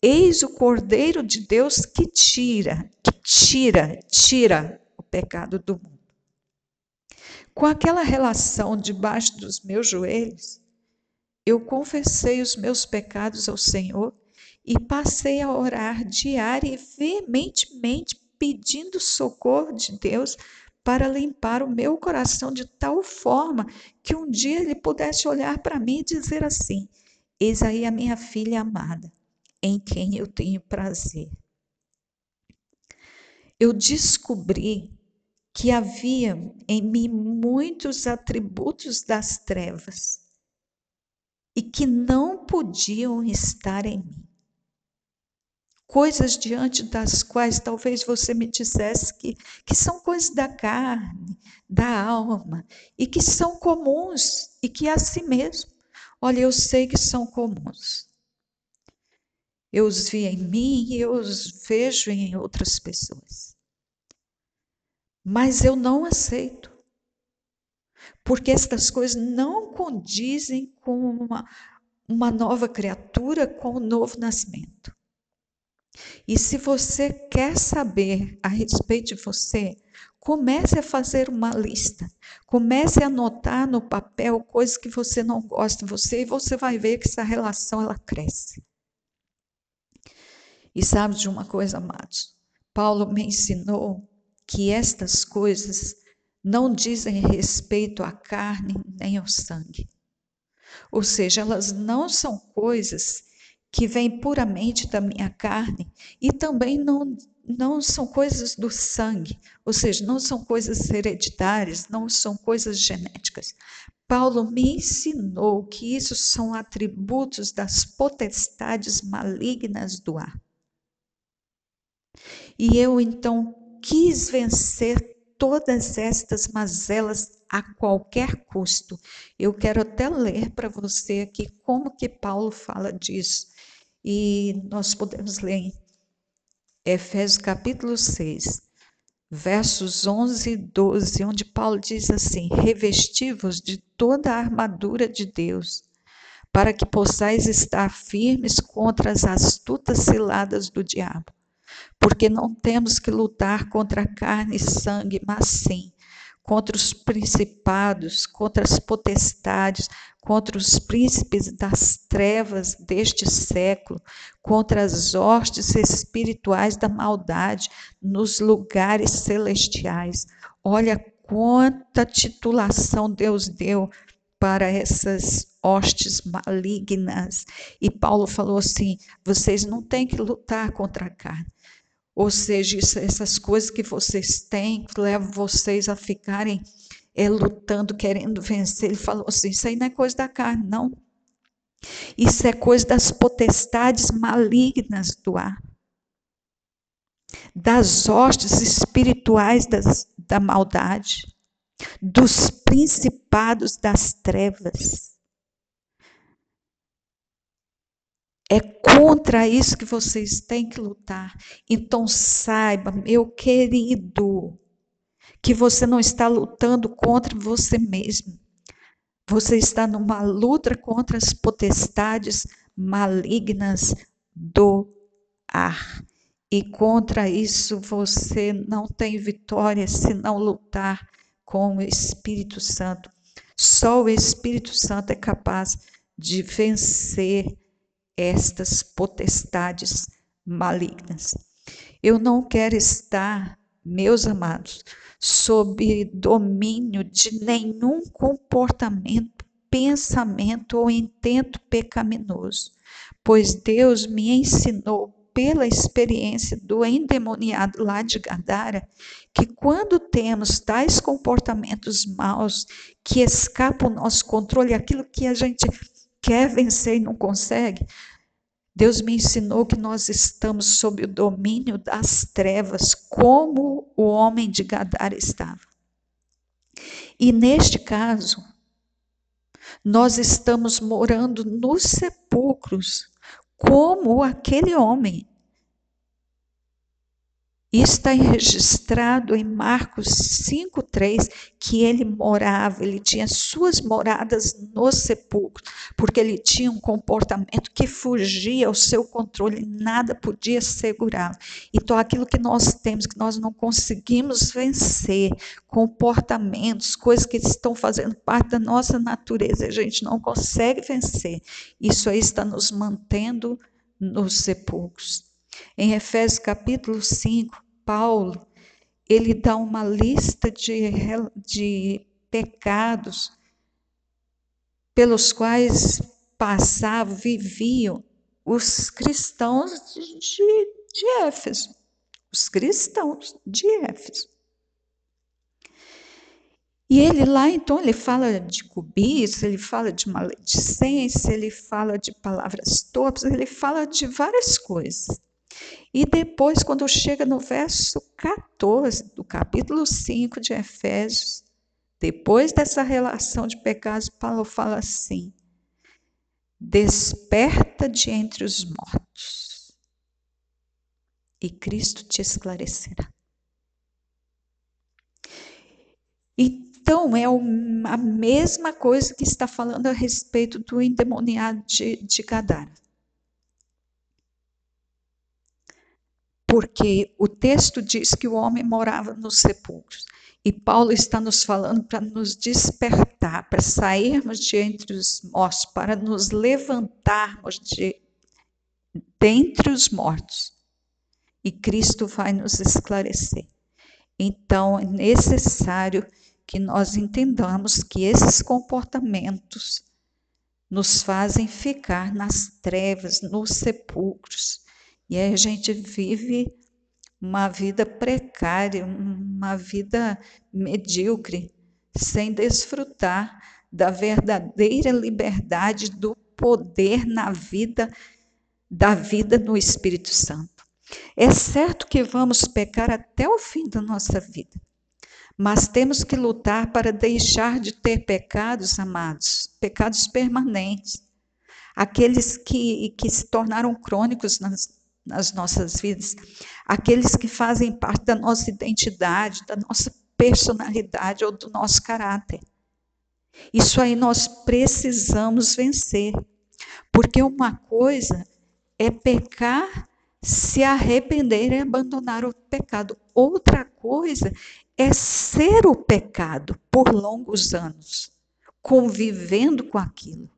Eis 0.02 0.44
o 0.44 0.50
Cordeiro 0.50 1.24
de 1.24 1.42
Deus 1.48 1.86
que 1.86 2.06
tira, 2.06 2.88
que 3.02 3.12
tira, 3.24 4.00
tira 4.08 4.80
o 4.96 5.02
pecado 5.02 5.58
do 5.58 5.74
mundo. 5.74 5.98
Com 7.52 7.66
aquela 7.66 8.04
relação 8.04 8.78
debaixo 8.78 9.36
dos 9.38 9.62
meus 9.62 9.90
joelhos, 9.90 10.62
eu 11.44 11.60
confessei 11.60 12.42
os 12.42 12.56
meus 12.56 12.86
pecados 12.86 13.50
ao 13.50 13.58
Senhor 13.58 14.14
e 14.64 14.80
passei 14.80 15.42
a 15.42 15.52
orar 15.52 16.06
diária 16.06 16.76
e 16.76 16.78
veementemente 16.78 18.16
pedindo 18.38 19.00
socorro 19.00 19.72
de 19.72 19.98
Deus 19.98 20.38
para 20.84 21.08
limpar 21.08 21.64
o 21.64 21.70
meu 21.70 21.98
coração 21.98 22.54
de 22.54 22.66
tal 22.66 23.02
forma 23.02 23.66
que 24.04 24.16
um 24.16 24.30
dia 24.30 24.60
ele 24.60 24.76
pudesse 24.76 25.28
olhar 25.28 25.58
para 25.58 25.80
mim 25.80 26.02
e 26.02 26.04
dizer 26.04 26.44
assim: 26.44 26.88
Eis 27.40 27.64
aí 27.64 27.84
a 27.84 27.92
minha 27.92 28.16
filha 28.16 28.62
amada, 28.62 29.12
em 29.62 29.80
quem 29.80 30.18
eu 30.18 30.28
tenho 30.28 30.62
prazer. 30.62 31.30
Eu 33.60 33.74
descobri 33.74 34.98
que 35.54 35.72
havia 35.72 36.36
em 36.68 36.82
mim 36.82 37.08
muitos 37.08 38.06
atributos 38.06 39.02
das 39.04 39.40
trevas 39.40 40.20
e 41.56 41.64
que 41.64 41.88
não 41.88 42.46
podiam 42.46 43.24
estar 43.24 43.88
em 43.88 43.98
mim. 43.98 44.28
Coisas 45.88 46.38
diante 46.38 46.84
das 46.84 47.24
quais 47.24 47.60
talvez 47.60 48.04
você 48.04 48.34
me 48.36 48.46
dissesse 48.46 49.18
que, 49.18 49.36
que 49.66 49.74
são 49.74 50.00
coisas 50.02 50.30
da 50.30 50.48
carne, 50.48 51.40
da 51.68 52.04
alma, 52.04 52.64
e 52.96 53.08
que 53.08 53.22
são 53.22 53.58
comuns 53.58 54.58
e 54.62 54.70
que 54.70 54.88
é 54.88 54.92
assim 54.92 55.24
mesmo. 55.24 55.72
Olha, 56.22 56.42
eu 56.42 56.52
sei 56.52 56.86
que 56.86 56.98
são 56.98 57.26
comuns. 57.26 58.07
Eu 59.72 59.86
os 59.86 60.10
vi 60.10 60.26
em 60.26 60.38
mim 60.38 60.86
e 60.90 61.02
eu 61.02 61.14
os 61.14 61.66
vejo 61.68 62.10
em 62.10 62.36
outras 62.36 62.80
pessoas. 62.80 63.56
Mas 65.24 65.64
eu 65.64 65.76
não 65.76 66.06
aceito. 66.06 66.72
Porque 68.24 68.52
estas 68.52 68.90
coisas 68.90 69.22
não 69.22 69.74
condizem 69.74 70.74
com 70.82 71.10
uma, 71.10 71.46
uma 72.08 72.32
nova 72.32 72.70
criatura, 72.70 73.46
com 73.46 73.74
o 73.74 73.78
um 73.78 73.80
novo 73.80 74.18
nascimento. 74.18 74.96
E 76.28 76.38
se 76.38 76.58
você 76.58 77.12
quer 77.12 77.58
saber 77.58 78.40
a 78.44 78.48
respeito 78.48 79.16
de 79.16 79.24
você, 79.24 79.76
comece 80.20 80.78
a 80.80 80.84
fazer 80.84 81.30
uma 81.30 81.52
lista. 81.52 82.10
Comece 82.46 83.04
a 83.04 83.08
anotar 83.08 83.70
no 83.70 83.82
papel 83.82 84.42
coisas 84.44 84.78
que 84.78 84.90
você 84.90 85.24
não 85.24 85.42
gosta 85.42 85.86
de 85.86 85.90
você 85.90 86.22
e 86.22 86.26
você 86.26 86.56
vai 86.56 86.78
ver 86.78 86.98
que 86.98 87.08
essa 87.08 87.24
relação 87.24 87.82
ela 87.82 87.98
cresce. 87.98 88.62
E 90.78 90.86
sabe 90.86 91.16
de 91.16 91.28
uma 91.28 91.44
coisa, 91.44 91.80
amados? 91.80 92.36
Paulo 92.72 93.12
me 93.12 93.24
ensinou 93.24 94.08
que 94.46 94.70
estas 94.70 95.26
coisas 95.26 95.96
não 96.44 96.72
dizem 96.72 97.20
respeito 97.20 98.04
à 98.04 98.12
carne 98.12 98.76
nem 98.86 99.18
ao 99.18 99.26
sangue. 99.26 99.90
Ou 100.92 101.02
seja, 101.02 101.42
elas 101.42 101.72
não 101.72 102.08
são 102.08 102.38
coisas 102.38 103.24
que 103.72 103.88
vêm 103.88 104.20
puramente 104.20 104.86
da 104.88 105.02
minha 105.02 105.32
carne 105.32 105.92
e 106.22 106.32
também 106.32 106.78
não, 106.78 107.18
não 107.44 107.82
são 107.82 108.06
coisas 108.06 108.56
do 108.56 108.70
sangue, 108.70 109.36
ou 109.66 109.74
seja, 109.74 110.06
não 110.06 110.20
são 110.20 110.46
coisas 110.46 110.92
hereditárias, 110.92 111.90
não 111.90 112.08
são 112.08 112.38
coisas 112.38 112.80
genéticas. 112.80 113.56
Paulo 114.08 114.52
me 114.52 114.76
ensinou 114.76 115.66
que 115.66 115.96
isso 115.96 116.14
são 116.14 116.54
atributos 116.54 117.52
das 117.52 117.84
potestades 117.84 119.02
malignas 119.02 120.00
do 120.00 120.20
ar. 120.20 120.40
E 122.60 122.78
eu 122.78 123.00
então 123.00 123.56
quis 123.84 124.32
vencer 124.32 125.16
todas 125.38 126.00
estas 126.00 126.48
mazelas 126.48 127.30
a 127.48 127.62
qualquer 127.62 128.46
custo. 128.46 129.00
Eu 129.38 129.54
quero 129.54 129.82
até 129.82 130.10
ler 130.10 130.50
para 130.50 130.68
você 130.68 131.22
aqui 131.22 131.50
como 131.64 131.96
que 131.96 132.10
Paulo 132.10 132.50
fala 132.50 132.92
disso. 132.92 133.46
E 134.04 134.60
nós 134.72 134.96
podemos 134.96 135.38
ler 135.40 135.54
em 135.54 135.74
Efésios 136.84 137.38
capítulo 137.38 137.96
6, 137.96 138.62
versos 139.30 140.08
11 140.08 140.50
e 140.50 140.58
12, 140.58 141.26
onde 141.26 141.46
Paulo 141.46 141.80
diz 141.80 142.10
assim: 142.10 142.50
Revestivos 142.52 143.62
de 143.62 143.78
toda 143.96 144.32
a 144.32 144.38
armadura 144.38 145.08
de 145.08 145.28
Deus, 145.28 145.84
para 146.52 146.74
que 146.74 146.86
possais 146.88 147.46
estar 147.46 147.94
firmes 147.94 148.60
contra 148.60 149.12
as 149.12 149.26
astutas 149.26 150.00
ciladas 150.00 150.72
do 150.72 150.84
diabo 150.84 151.32
porque 152.00 152.30
não 152.30 152.54
temos 152.54 153.00
que 153.00 153.12
lutar 153.12 153.70
contra 153.70 154.08
carne 154.08 154.56
e 154.56 154.60
sangue, 154.60 155.22
mas 155.26 155.48
sim 155.48 155.92
contra 156.48 156.78
os 156.78 156.94
principados, 156.94 158.26
contra 158.26 158.64
as 158.64 158.80
potestades, 158.80 159.90
contra 160.22 160.58
os 160.58 160.80
príncipes 160.80 161.52
das 161.52 161.98
trevas 162.10 162.74
deste 162.76 163.30
século, 163.30 164.02
contra 164.42 164.82
as 164.82 165.14
hostes 165.14 165.76
espirituais 165.76 166.78
da 166.78 166.88
maldade 166.88 167.70
nos 168.02 168.40
lugares 168.40 169.12
celestiais. 169.12 170.26
Olha 170.64 170.98
quanta 171.24 172.06
titulação 172.06 173.12
Deus 173.12 173.50
deu 173.50 173.90
para 174.40 174.68
essas 174.68 175.48
hostes 175.62 176.22
malignas. 176.22 177.46
E 177.82 177.92
Paulo 177.92 178.26
falou 178.26 178.58
assim: 178.58 178.98
vocês 179.26 179.66
não 179.66 179.82
têm 179.82 180.08
que 180.08 180.22
lutar 180.22 180.72
contra 180.72 181.08
a 181.08 181.10
carne, 181.10 181.48
ou 182.18 182.32
seja, 182.32 182.80
essas 182.80 183.38
coisas 183.38 183.70
que 183.70 183.84
vocês 183.84 184.40
têm 184.40 184.86
que 184.86 185.00
levam 185.00 185.30
vocês 185.32 185.88
a 185.88 185.96
ficarem 185.96 186.64
é, 187.14 187.30
lutando, 187.30 187.96
querendo 187.96 188.42
vencer. 188.42 188.90
Ele 188.90 188.98
falou 188.98 189.26
assim: 189.28 189.50
isso 189.50 189.68
aí 189.68 189.76
não 189.76 189.86
é 189.86 189.92
coisa 189.92 190.18
da 190.18 190.28
carne, 190.28 190.68
não. 190.68 190.92
Isso 192.18 192.48
é 192.48 192.54
coisa 192.54 192.88
das 192.88 193.12
potestades 193.12 194.10
malignas 194.10 195.16
do 195.24 195.38
ar, 195.38 195.62
das 197.56 198.10
hostes 198.10 198.64
espirituais 198.64 199.68
das, 199.68 200.08
da 200.18 200.40
maldade, 200.40 201.22
dos 202.02 202.50
principados 202.50 203.78
das 203.78 204.14
trevas. 204.14 205.07
É 208.50 208.62
contra 208.62 209.48
isso 209.48 209.78
que 209.78 209.84
vocês 209.84 210.40
têm 210.40 210.70
que 210.70 210.80
lutar. 210.80 211.36
Então 211.70 212.08
saiba, 212.08 212.92
meu 212.92 213.28
querido, 213.28 214.58
que 215.42 215.54
você 215.54 215.86
não 215.86 216.00
está 216.00 216.28
lutando 216.28 216.90
contra 216.90 217.38
você 217.38 217.78
mesmo. 217.78 218.40
Você 219.30 219.58
está 219.58 219.86
numa 219.86 220.22
luta 220.22 220.78
contra 220.78 221.18
as 221.18 221.34
potestades 221.34 222.48
malignas 222.76 223.94
do 224.34 224.90
ar. 225.48 226.02
E 226.50 226.64
contra 226.64 227.30
isso 227.30 227.82
você 227.82 228.54
não 228.54 228.88
tem 228.88 229.18
vitória 229.18 229.86
se 229.86 230.14
não 230.14 230.38
lutar 230.38 231.06
com 231.44 231.76
o 231.76 231.82
Espírito 231.82 232.62
Santo. 232.62 233.12
Só 233.58 234.04
o 234.04 234.10
Espírito 234.10 234.74
Santo 234.74 235.12
é 235.12 235.16
capaz 235.16 235.78
de 236.18 236.42
vencer 236.42 237.58
estas 238.18 238.82
potestades 238.82 240.08
malignas. 240.46 241.36
Eu 242.02 242.18
não 242.18 242.44
quero 242.44 242.76
estar, 242.76 243.60
meus 243.86 244.26
amados, 244.26 244.84
sob 245.20 246.06
domínio 246.14 247.04
de 247.04 247.40
nenhum 247.44 248.02
comportamento, 248.12 249.46
pensamento 249.70 250.78
ou 250.80 250.90
intento 250.90 251.60
pecaminoso, 251.70 252.72
pois 253.24 253.54
Deus 253.54 254.08
me 254.08 254.32
ensinou 254.32 255.14
pela 255.34 255.68
experiência 255.68 256.58
do 256.64 256.84
endemoniado 256.84 257.84
lá 257.84 258.02
de 258.02 258.18
Gadara, 258.18 258.88
que 259.32 259.46
quando 259.46 260.00
temos 260.00 260.60
tais 260.60 261.00
comportamentos 261.00 262.08
maus 262.08 262.66
que 263.04 263.20
escapam 263.20 263.92
nosso 263.92 264.26
controle, 264.26 264.74
aquilo 264.74 265.06
que 265.06 265.28
a 265.28 265.36
gente 265.36 265.68
quer 266.22 266.54
vencer 266.54 266.98
e 266.98 267.00
não 267.00 267.16
consegue. 267.16 267.86
Deus 268.76 269.02
me 269.02 269.16
ensinou 269.16 269.66
que 269.66 269.76
nós 269.76 270.08
estamos 270.08 270.78
sob 270.78 271.04
o 271.04 271.08
domínio 271.08 271.78
das 271.78 272.26
trevas, 272.32 272.94
como 272.94 273.92
o 273.98 274.04
homem 274.04 274.52
de 274.52 274.64
Gadara 274.64 275.16
estava. 275.16 275.60
E 277.20 277.32
neste 277.32 277.80
caso, 277.80 278.44
nós 279.84 280.18
estamos 280.18 280.80
morando 280.80 281.44
nos 281.44 281.84
sepulcros, 281.84 283.10
como 283.58 284.22
aquele 284.22 284.76
homem 284.76 285.28
está 287.72 288.12
registrado 288.12 289.36
em 289.36 289.44
Marcos 289.44 290.08
5:3 290.08 291.30
que 291.60 291.84
ele 291.84 292.06
morava, 292.06 292.84
ele 292.84 293.00
tinha 293.00 293.28
suas 293.28 293.82
moradas 293.82 294.56
no 294.74 294.90
sepulcro, 294.92 295.64
porque 295.98 296.20
ele 296.20 296.38
tinha 296.38 296.72
um 296.72 296.80
comportamento 296.80 297.72
que 297.74 297.86
fugia 297.86 298.68
ao 298.68 298.74
seu 298.74 299.04
controle, 299.04 299.66
nada 299.66 300.16
podia 300.16 300.62
segurá-lo. 300.62 301.36
Então 301.74 301.98
aquilo 301.98 302.26
que 302.26 302.40
nós 302.40 302.74
temos 302.76 303.06
que 303.06 303.18
nós 303.18 303.38
não 303.38 303.52
conseguimos 303.52 304.52
vencer, 304.52 305.32
comportamentos, 305.68 306.96
coisas 306.96 307.26
que 307.26 307.38
estão 307.38 307.76
fazendo 307.76 308.16
parte 308.16 308.52
da 308.52 308.60
nossa 308.60 308.98
natureza, 308.98 309.68
a 309.68 309.72
gente 309.72 310.04
não 310.04 310.20
consegue 310.20 310.82
vencer. 310.82 311.42
Isso 311.82 312.10
aí 312.10 312.20
está 312.20 312.46
nos 312.46 312.72
mantendo 312.72 313.60
nos 314.00 314.38
sepulcros. 314.38 315.27
Em 315.78 315.94
Efésios 315.94 316.40
capítulo 316.40 317.02
5, 317.02 317.64
Paulo, 317.86 318.46
ele 319.08 319.34
dá 319.34 319.56
uma 319.56 319.84
lista 319.84 320.52
de, 320.52 320.92
de 321.36 322.06
pecados 322.30 323.32
pelos 324.94 325.32
quais 325.32 326.02
passavam, 326.38 327.16
viviam 327.16 328.04
os 328.44 328.90
cristãos 328.90 329.94
de, 329.94 330.20
de 330.94 331.06
Éfeso. 331.22 331.76
Os 332.32 332.50
cristãos 332.50 333.36
de 333.46 333.68
Éfeso. 333.86 334.28
E 336.90 337.02
ele 337.02 337.26
lá, 337.26 337.50
então, 337.50 337.82
ele 337.82 337.92
fala 337.92 338.40
de 338.40 338.64
cobiça, 338.64 339.46
ele 339.46 339.58
fala 339.58 339.92
de 339.92 340.08
maledicência, 340.08 341.34
ele 341.34 341.52
fala 341.52 341.98
de 341.98 342.14
palavras 342.14 342.82
torpes, 342.82 343.24
ele 343.24 343.46
fala 343.46 343.86
de 343.86 344.08
várias 344.08 344.58
coisas. 344.58 345.20
E 345.94 346.06
depois, 346.06 346.64
quando 346.64 346.88
chega 346.88 347.26
no 347.26 347.40
verso 347.40 348.00
14 348.18 349.16
do 349.16 349.24
capítulo 349.24 349.86
5 349.86 350.40
de 350.40 350.54
Efésios, 350.54 351.44
depois 352.00 352.52
dessa 352.52 352.84
relação 352.84 353.48
de 353.48 353.58
pecados, 353.58 354.10
Paulo 354.10 354.44
fala 354.44 354.78
assim: 354.78 355.34
desperta 356.60 357.90
de 357.90 358.12
entre 358.12 358.44
os 358.44 358.64
mortos, 358.66 359.72
e 361.42 361.50
Cristo 361.50 362.04
te 362.04 362.22
esclarecerá. 362.22 363.12
Então, 366.38 367.16
é 367.18 367.26
a 367.26 367.98
mesma 367.98 368.72
coisa 368.72 369.14
que 369.14 369.24
está 369.24 369.48
falando 369.48 369.88
a 369.88 369.92
respeito 369.92 370.60
do 370.60 370.82
endemoniado 370.82 371.64
de, 371.66 371.98
de 371.98 372.24
Gadara. 372.24 372.72
Porque 376.48 377.14
o 377.20 377.28
texto 377.28 377.82
diz 377.82 378.12
que 378.12 378.28
o 378.28 378.34
homem 378.34 378.64
morava 378.64 379.14
nos 379.14 379.40
sepulcros. 379.40 380.06
E 380.46 380.52
Paulo 380.54 380.94
está 380.94 381.20
nos 381.20 381.44
falando 381.44 381.84
para 381.84 382.00
nos 382.00 382.34
despertar, 382.34 383.50
para 383.50 383.62
sairmos 383.62 384.40
de 384.40 384.56
entre 384.56 384.94
os 384.94 385.22
mortos, 385.24 385.66
para 385.66 385.94
nos 385.94 386.30
levantarmos 386.30 387.60
de 387.60 388.02
dentre 389.20 389.70
os 389.70 389.90
mortos. 389.90 390.54
E 391.44 391.52
Cristo 391.52 392.08
vai 392.08 392.32
nos 392.32 392.62
esclarecer. 392.62 393.46
Então, 394.18 394.80
é 394.80 394.86
necessário 394.86 396.08
que 396.46 396.60
nós 396.60 396.96
entendamos 396.96 397.84
que 397.84 398.04
esses 398.04 398.42
comportamentos 398.42 399.84
nos 400.70 401.04
fazem 401.04 401.46
ficar 401.46 402.14
nas 402.14 402.52
trevas, 402.62 403.22
nos 403.22 403.50
sepulcros. 403.50 404.62
E 405.10 405.18
aí 405.18 405.34
a 405.34 405.38
gente 405.38 405.72
vive 405.74 406.54
uma 407.20 407.48
vida 407.48 407.86
precária, 407.86 408.86
uma 408.86 409.56
vida 409.56 410.20
medíocre, 410.54 411.52
sem 411.98 412.32
desfrutar 412.32 413.42
da 413.72 413.90
verdadeira 413.90 414.92
liberdade 414.92 415.90
do 415.92 416.16
poder 416.36 417.06
na 417.06 417.32
vida 417.32 417.92
da 418.70 418.94
vida 418.94 419.38
no 419.38 419.56
Espírito 419.58 420.10
Santo. 420.10 420.66
É 421.16 421.32
certo 421.32 421.88
que 421.88 422.04
vamos 422.04 422.46
pecar 422.46 422.92
até 422.92 423.28
o 423.28 423.40
fim 423.40 423.68
da 423.68 423.82
nossa 423.82 424.20
vida, 424.20 424.60
mas 425.38 425.68
temos 425.68 426.04
que 426.04 426.16
lutar 426.16 426.72
para 426.72 426.92
deixar 426.92 427.60
de 427.60 427.72
ter 427.72 428.00
pecados, 428.00 428.78
amados, 428.78 429.50
pecados 429.60 430.08
permanentes, 430.08 431.02
aqueles 431.76 432.38
que, 432.38 432.94
que 432.98 433.10
se 433.10 433.28
tornaram 433.28 433.74
crônicos 433.76 434.40
nas, 434.40 434.77
nas 435.08 435.34
nossas 435.34 435.80
vidas, 435.80 436.16
aqueles 436.66 437.16
que 437.16 437.28
fazem 437.28 437.72
parte 437.72 438.06
da 438.06 438.16
nossa 438.16 438.50
identidade, 438.50 439.46
da 439.48 439.56
nossa 439.56 439.92
personalidade 440.18 441.24
ou 441.24 441.32
do 441.32 441.50
nosso 441.50 441.82
caráter. 441.82 442.40
Isso 443.54 443.80
aí 443.82 443.96
nós 443.96 444.28
precisamos 444.28 445.56
vencer, 445.56 446.14
porque 446.92 447.22
uma 447.22 447.56
coisa 447.56 448.26
é 448.78 448.92
pecar, 448.92 449.88
se 450.22 450.64
arrepender 450.64 451.52
e 451.52 451.60
abandonar 451.60 452.26
o 452.26 452.34
pecado. 452.34 452.98
Outra 453.14 453.64
coisa 453.64 454.32
é 454.78 454.92
ser 454.92 455.66
o 455.66 455.76
pecado 455.76 456.60
por 456.70 456.94
longos 456.94 457.54
anos, 457.54 458.12
convivendo 458.62 459.64
com 459.64 459.78
aquilo. 459.78 460.30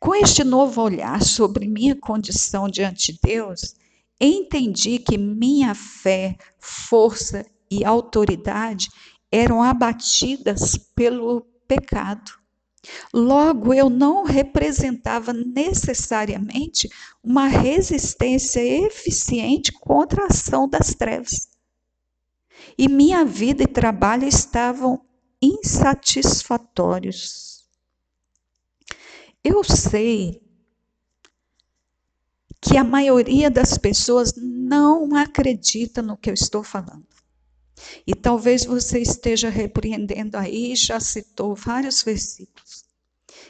Com 0.00 0.14
este 0.14 0.42
novo 0.42 0.80
olhar 0.80 1.22
sobre 1.22 1.68
minha 1.68 1.94
condição 1.94 2.70
diante 2.70 3.12
de 3.12 3.18
Deus, 3.22 3.74
entendi 4.18 4.98
que 4.98 5.18
minha 5.18 5.74
fé, 5.74 6.38
força 6.58 7.44
e 7.70 7.84
autoridade 7.84 8.88
eram 9.30 9.62
abatidas 9.62 10.78
pelo 10.94 11.42
pecado. 11.68 12.32
Logo, 13.12 13.74
eu 13.74 13.90
não 13.90 14.24
representava 14.24 15.34
necessariamente 15.34 16.88
uma 17.22 17.46
resistência 17.46 18.60
eficiente 18.60 19.70
contra 19.70 20.22
a 20.22 20.28
ação 20.28 20.66
das 20.66 20.94
trevas. 20.94 21.50
E 22.78 22.88
minha 22.88 23.22
vida 23.22 23.64
e 23.64 23.66
trabalho 23.66 24.26
estavam 24.26 25.02
insatisfatórios. 25.42 27.49
Eu 29.42 29.64
sei 29.64 30.42
que 32.60 32.76
a 32.76 32.84
maioria 32.84 33.50
das 33.50 33.78
pessoas 33.78 34.34
não 34.36 35.14
acredita 35.16 36.02
no 36.02 36.16
que 36.16 36.28
eu 36.28 36.34
estou 36.34 36.62
falando. 36.62 37.06
E 38.06 38.14
talvez 38.14 38.66
você 38.66 39.00
esteja 39.00 39.48
repreendendo 39.48 40.36
aí, 40.36 40.76
já 40.76 41.00
citou 41.00 41.54
vários 41.54 42.02
versículos. 42.02 42.84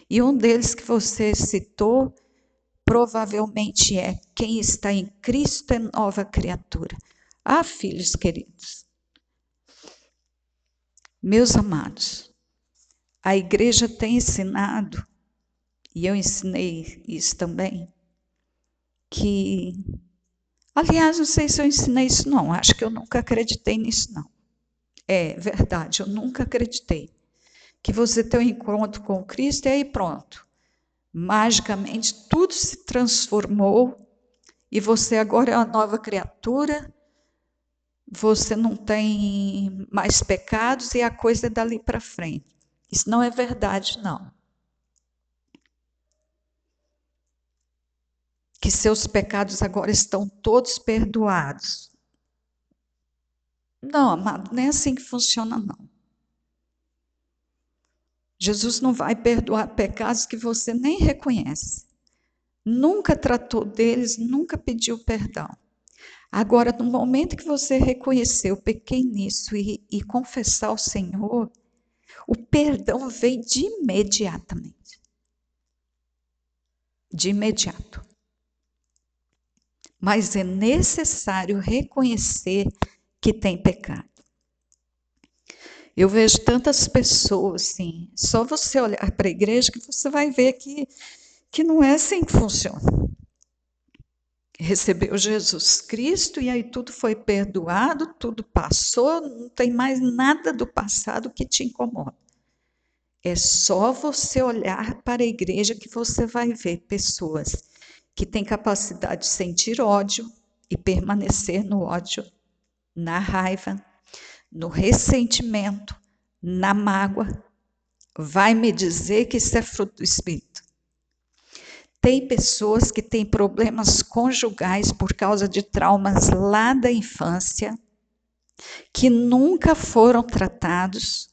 E 0.08 0.22
um 0.22 0.36
deles 0.36 0.74
que 0.74 0.84
você 0.84 1.34
citou 1.34 2.14
provavelmente 2.84 3.98
é: 3.98 4.20
quem 4.34 4.60
está 4.60 4.92
em 4.92 5.06
Cristo 5.20 5.72
é 5.72 5.78
nova 5.80 6.24
criatura. 6.24 6.96
Ah, 7.44 7.64
filhos 7.64 8.14
queridos, 8.14 8.86
meus 11.20 11.56
amados, 11.56 12.32
a 13.22 13.36
igreja 13.36 13.88
tem 13.88 14.16
ensinado 14.16 15.04
e 15.94 16.06
eu 16.06 16.14
ensinei 16.14 17.02
isso 17.06 17.36
também, 17.36 17.88
que, 19.10 19.74
aliás, 20.74 21.18
não 21.18 21.24
sei 21.26 21.48
se 21.48 21.60
eu 21.60 21.66
ensinei 21.66 22.06
isso 22.06 22.28
não, 22.28 22.52
acho 22.52 22.74
que 22.74 22.84
eu 22.84 22.90
nunca 22.90 23.20
acreditei 23.20 23.78
nisso 23.78 24.12
não. 24.12 24.24
É 25.08 25.34
verdade, 25.38 26.00
eu 26.00 26.06
nunca 26.06 26.44
acreditei. 26.44 27.10
Que 27.82 27.92
você 27.92 28.24
tem 28.24 28.40
um 28.40 28.42
encontro 28.42 29.02
com 29.02 29.24
Cristo 29.24 29.66
e 29.66 29.70
aí 29.70 29.84
pronto. 29.84 30.46
Magicamente 31.12 32.28
tudo 32.28 32.54
se 32.54 32.84
transformou 32.84 34.08
e 34.70 34.80
você 34.80 35.16
agora 35.16 35.52
é 35.52 35.56
uma 35.56 35.66
nova 35.66 35.98
criatura, 35.98 36.92
você 38.10 38.56
não 38.56 38.76
tem 38.76 39.86
mais 39.90 40.22
pecados 40.22 40.94
e 40.94 41.02
a 41.02 41.10
coisa 41.10 41.46
é 41.46 41.50
dali 41.50 41.78
para 41.78 42.00
frente. 42.00 42.46
Isso 42.90 43.08
não 43.08 43.22
é 43.22 43.30
verdade, 43.30 43.98
não. 44.02 44.30
Que 48.60 48.70
seus 48.70 49.06
pecados 49.06 49.62
agora 49.62 49.90
estão 49.90 50.28
todos 50.28 50.78
perdoados. 50.78 51.90
Não, 53.80 54.10
amado, 54.10 54.54
não 54.54 54.62
é 54.62 54.68
assim 54.68 54.94
que 54.94 55.02
funciona, 55.02 55.58
não. 55.58 55.88
Jesus 58.38 58.80
não 58.80 58.92
vai 58.92 59.16
perdoar 59.16 59.74
pecados 59.74 60.26
que 60.26 60.36
você 60.36 60.74
nem 60.74 60.98
reconhece. 60.98 61.86
Nunca 62.64 63.16
tratou 63.16 63.64
deles, 63.64 64.18
nunca 64.18 64.58
pediu 64.58 64.98
perdão. 64.98 65.48
Agora, 66.30 66.70
no 66.70 66.84
momento 66.84 67.36
que 67.36 67.44
você 67.44 67.78
reconheceu, 67.78 68.56
pequei 68.56 69.02
nisso 69.02 69.56
e, 69.56 69.82
e 69.90 70.02
confessar 70.02 70.68
ao 70.68 70.78
Senhor, 70.78 71.50
o 72.26 72.36
perdão 72.36 73.08
vem 73.08 73.40
de 73.40 73.64
imediatamente. 73.64 75.00
De 77.12 77.30
imediato 77.30 78.09
mas 80.00 80.34
é 80.34 80.42
necessário 80.42 81.58
reconhecer 81.58 82.66
que 83.20 83.34
tem 83.34 83.60
pecado. 83.60 84.08
Eu 85.96 86.08
vejo 86.08 86.38
tantas 86.38 86.88
pessoas 86.88 87.62
assim, 87.62 88.08
só 88.16 88.42
você 88.42 88.80
olhar 88.80 89.10
para 89.12 89.28
a 89.28 89.30
igreja 89.30 89.70
que 89.70 89.80
você 89.80 90.08
vai 90.08 90.30
ver 90.30 90.54
que, 90.54 90.88
que 91.50 91.62
não 91.62 91.82
é 91.82 91.94
assim 91.94 92.24
que 92.24 92.32
funciona. 92.32 92.80
Recebeu 94.58 95.16
Jesus 95.18 95.80
Cristo 95.80 96.40
e 96.40 96.48
aí 96.48 96.62
tudo 96.62 96.92
foi 96.92 97.14
perdoado, 97.14 98.14
tudo 98.18 98.42
passou, 98.44 99.20
não 99.20 99.48
tem 99.48 99.70
mais 99.70 100.00
nada 100.00 100.52
do 100.52 100.66
passado 100.66 101.30
que 101.30 101.46
te 101.46 101.64
incomoda. 101.64 102.16
É 103.22 103.34
só 103.36 103.92
você 103.92 104.42
olhar 104.42 105.02
para 105.02 105.22
a 105.22 105.26
igreja 105.26 105.74
que 105.74 105.88
você 105.88 106.24
vai 106.24 106.54
ver 106.54 106.78
pessoas 106.88 107.69
que 108.20 108.26
tem 108.26 108.44
capacidade 108.44 109.22
de 109.22 109.28
sentir 109.28 109.80
ódio 109.80 110.30
e 110.68 110.76
permanecer 110.76 111.64
no 111.64 111.80
ódio, 111.80 112.22
na 112.94 113.18
raiva, 113.18 113.82
no 114.52 114.68
ressentimento, 114.68 115.96
na 116.42 116.74
mágoa, 116.74 117.42
vai 118.18 118.52
me 118.52 118.72
dizer 118.72 119.24
que 119.24 119.38
isso 119.38 119.56
é 119.56 119.62
fruto 119.62 119.96
do 119.96 120.04
Espírito. 120.04 120.62
Tem 121.98 122.28
pessoas 122.28 122.90
que 122.92 123.00
têm 123.00 123.24
problemas 123.24 124.02
conjugais 124.02 124.92
por 124.92 125.14
causa 125.14 125.48
de 125.48 125.62
traumas 125.62 126.28
lá 126.28 126.74
da 126.74 126.92
infância, 126.92 127.74
que 128.92 129.08
nunca 129.08 129.74
foram 129.74 130.22
tratados. 130.22 131.30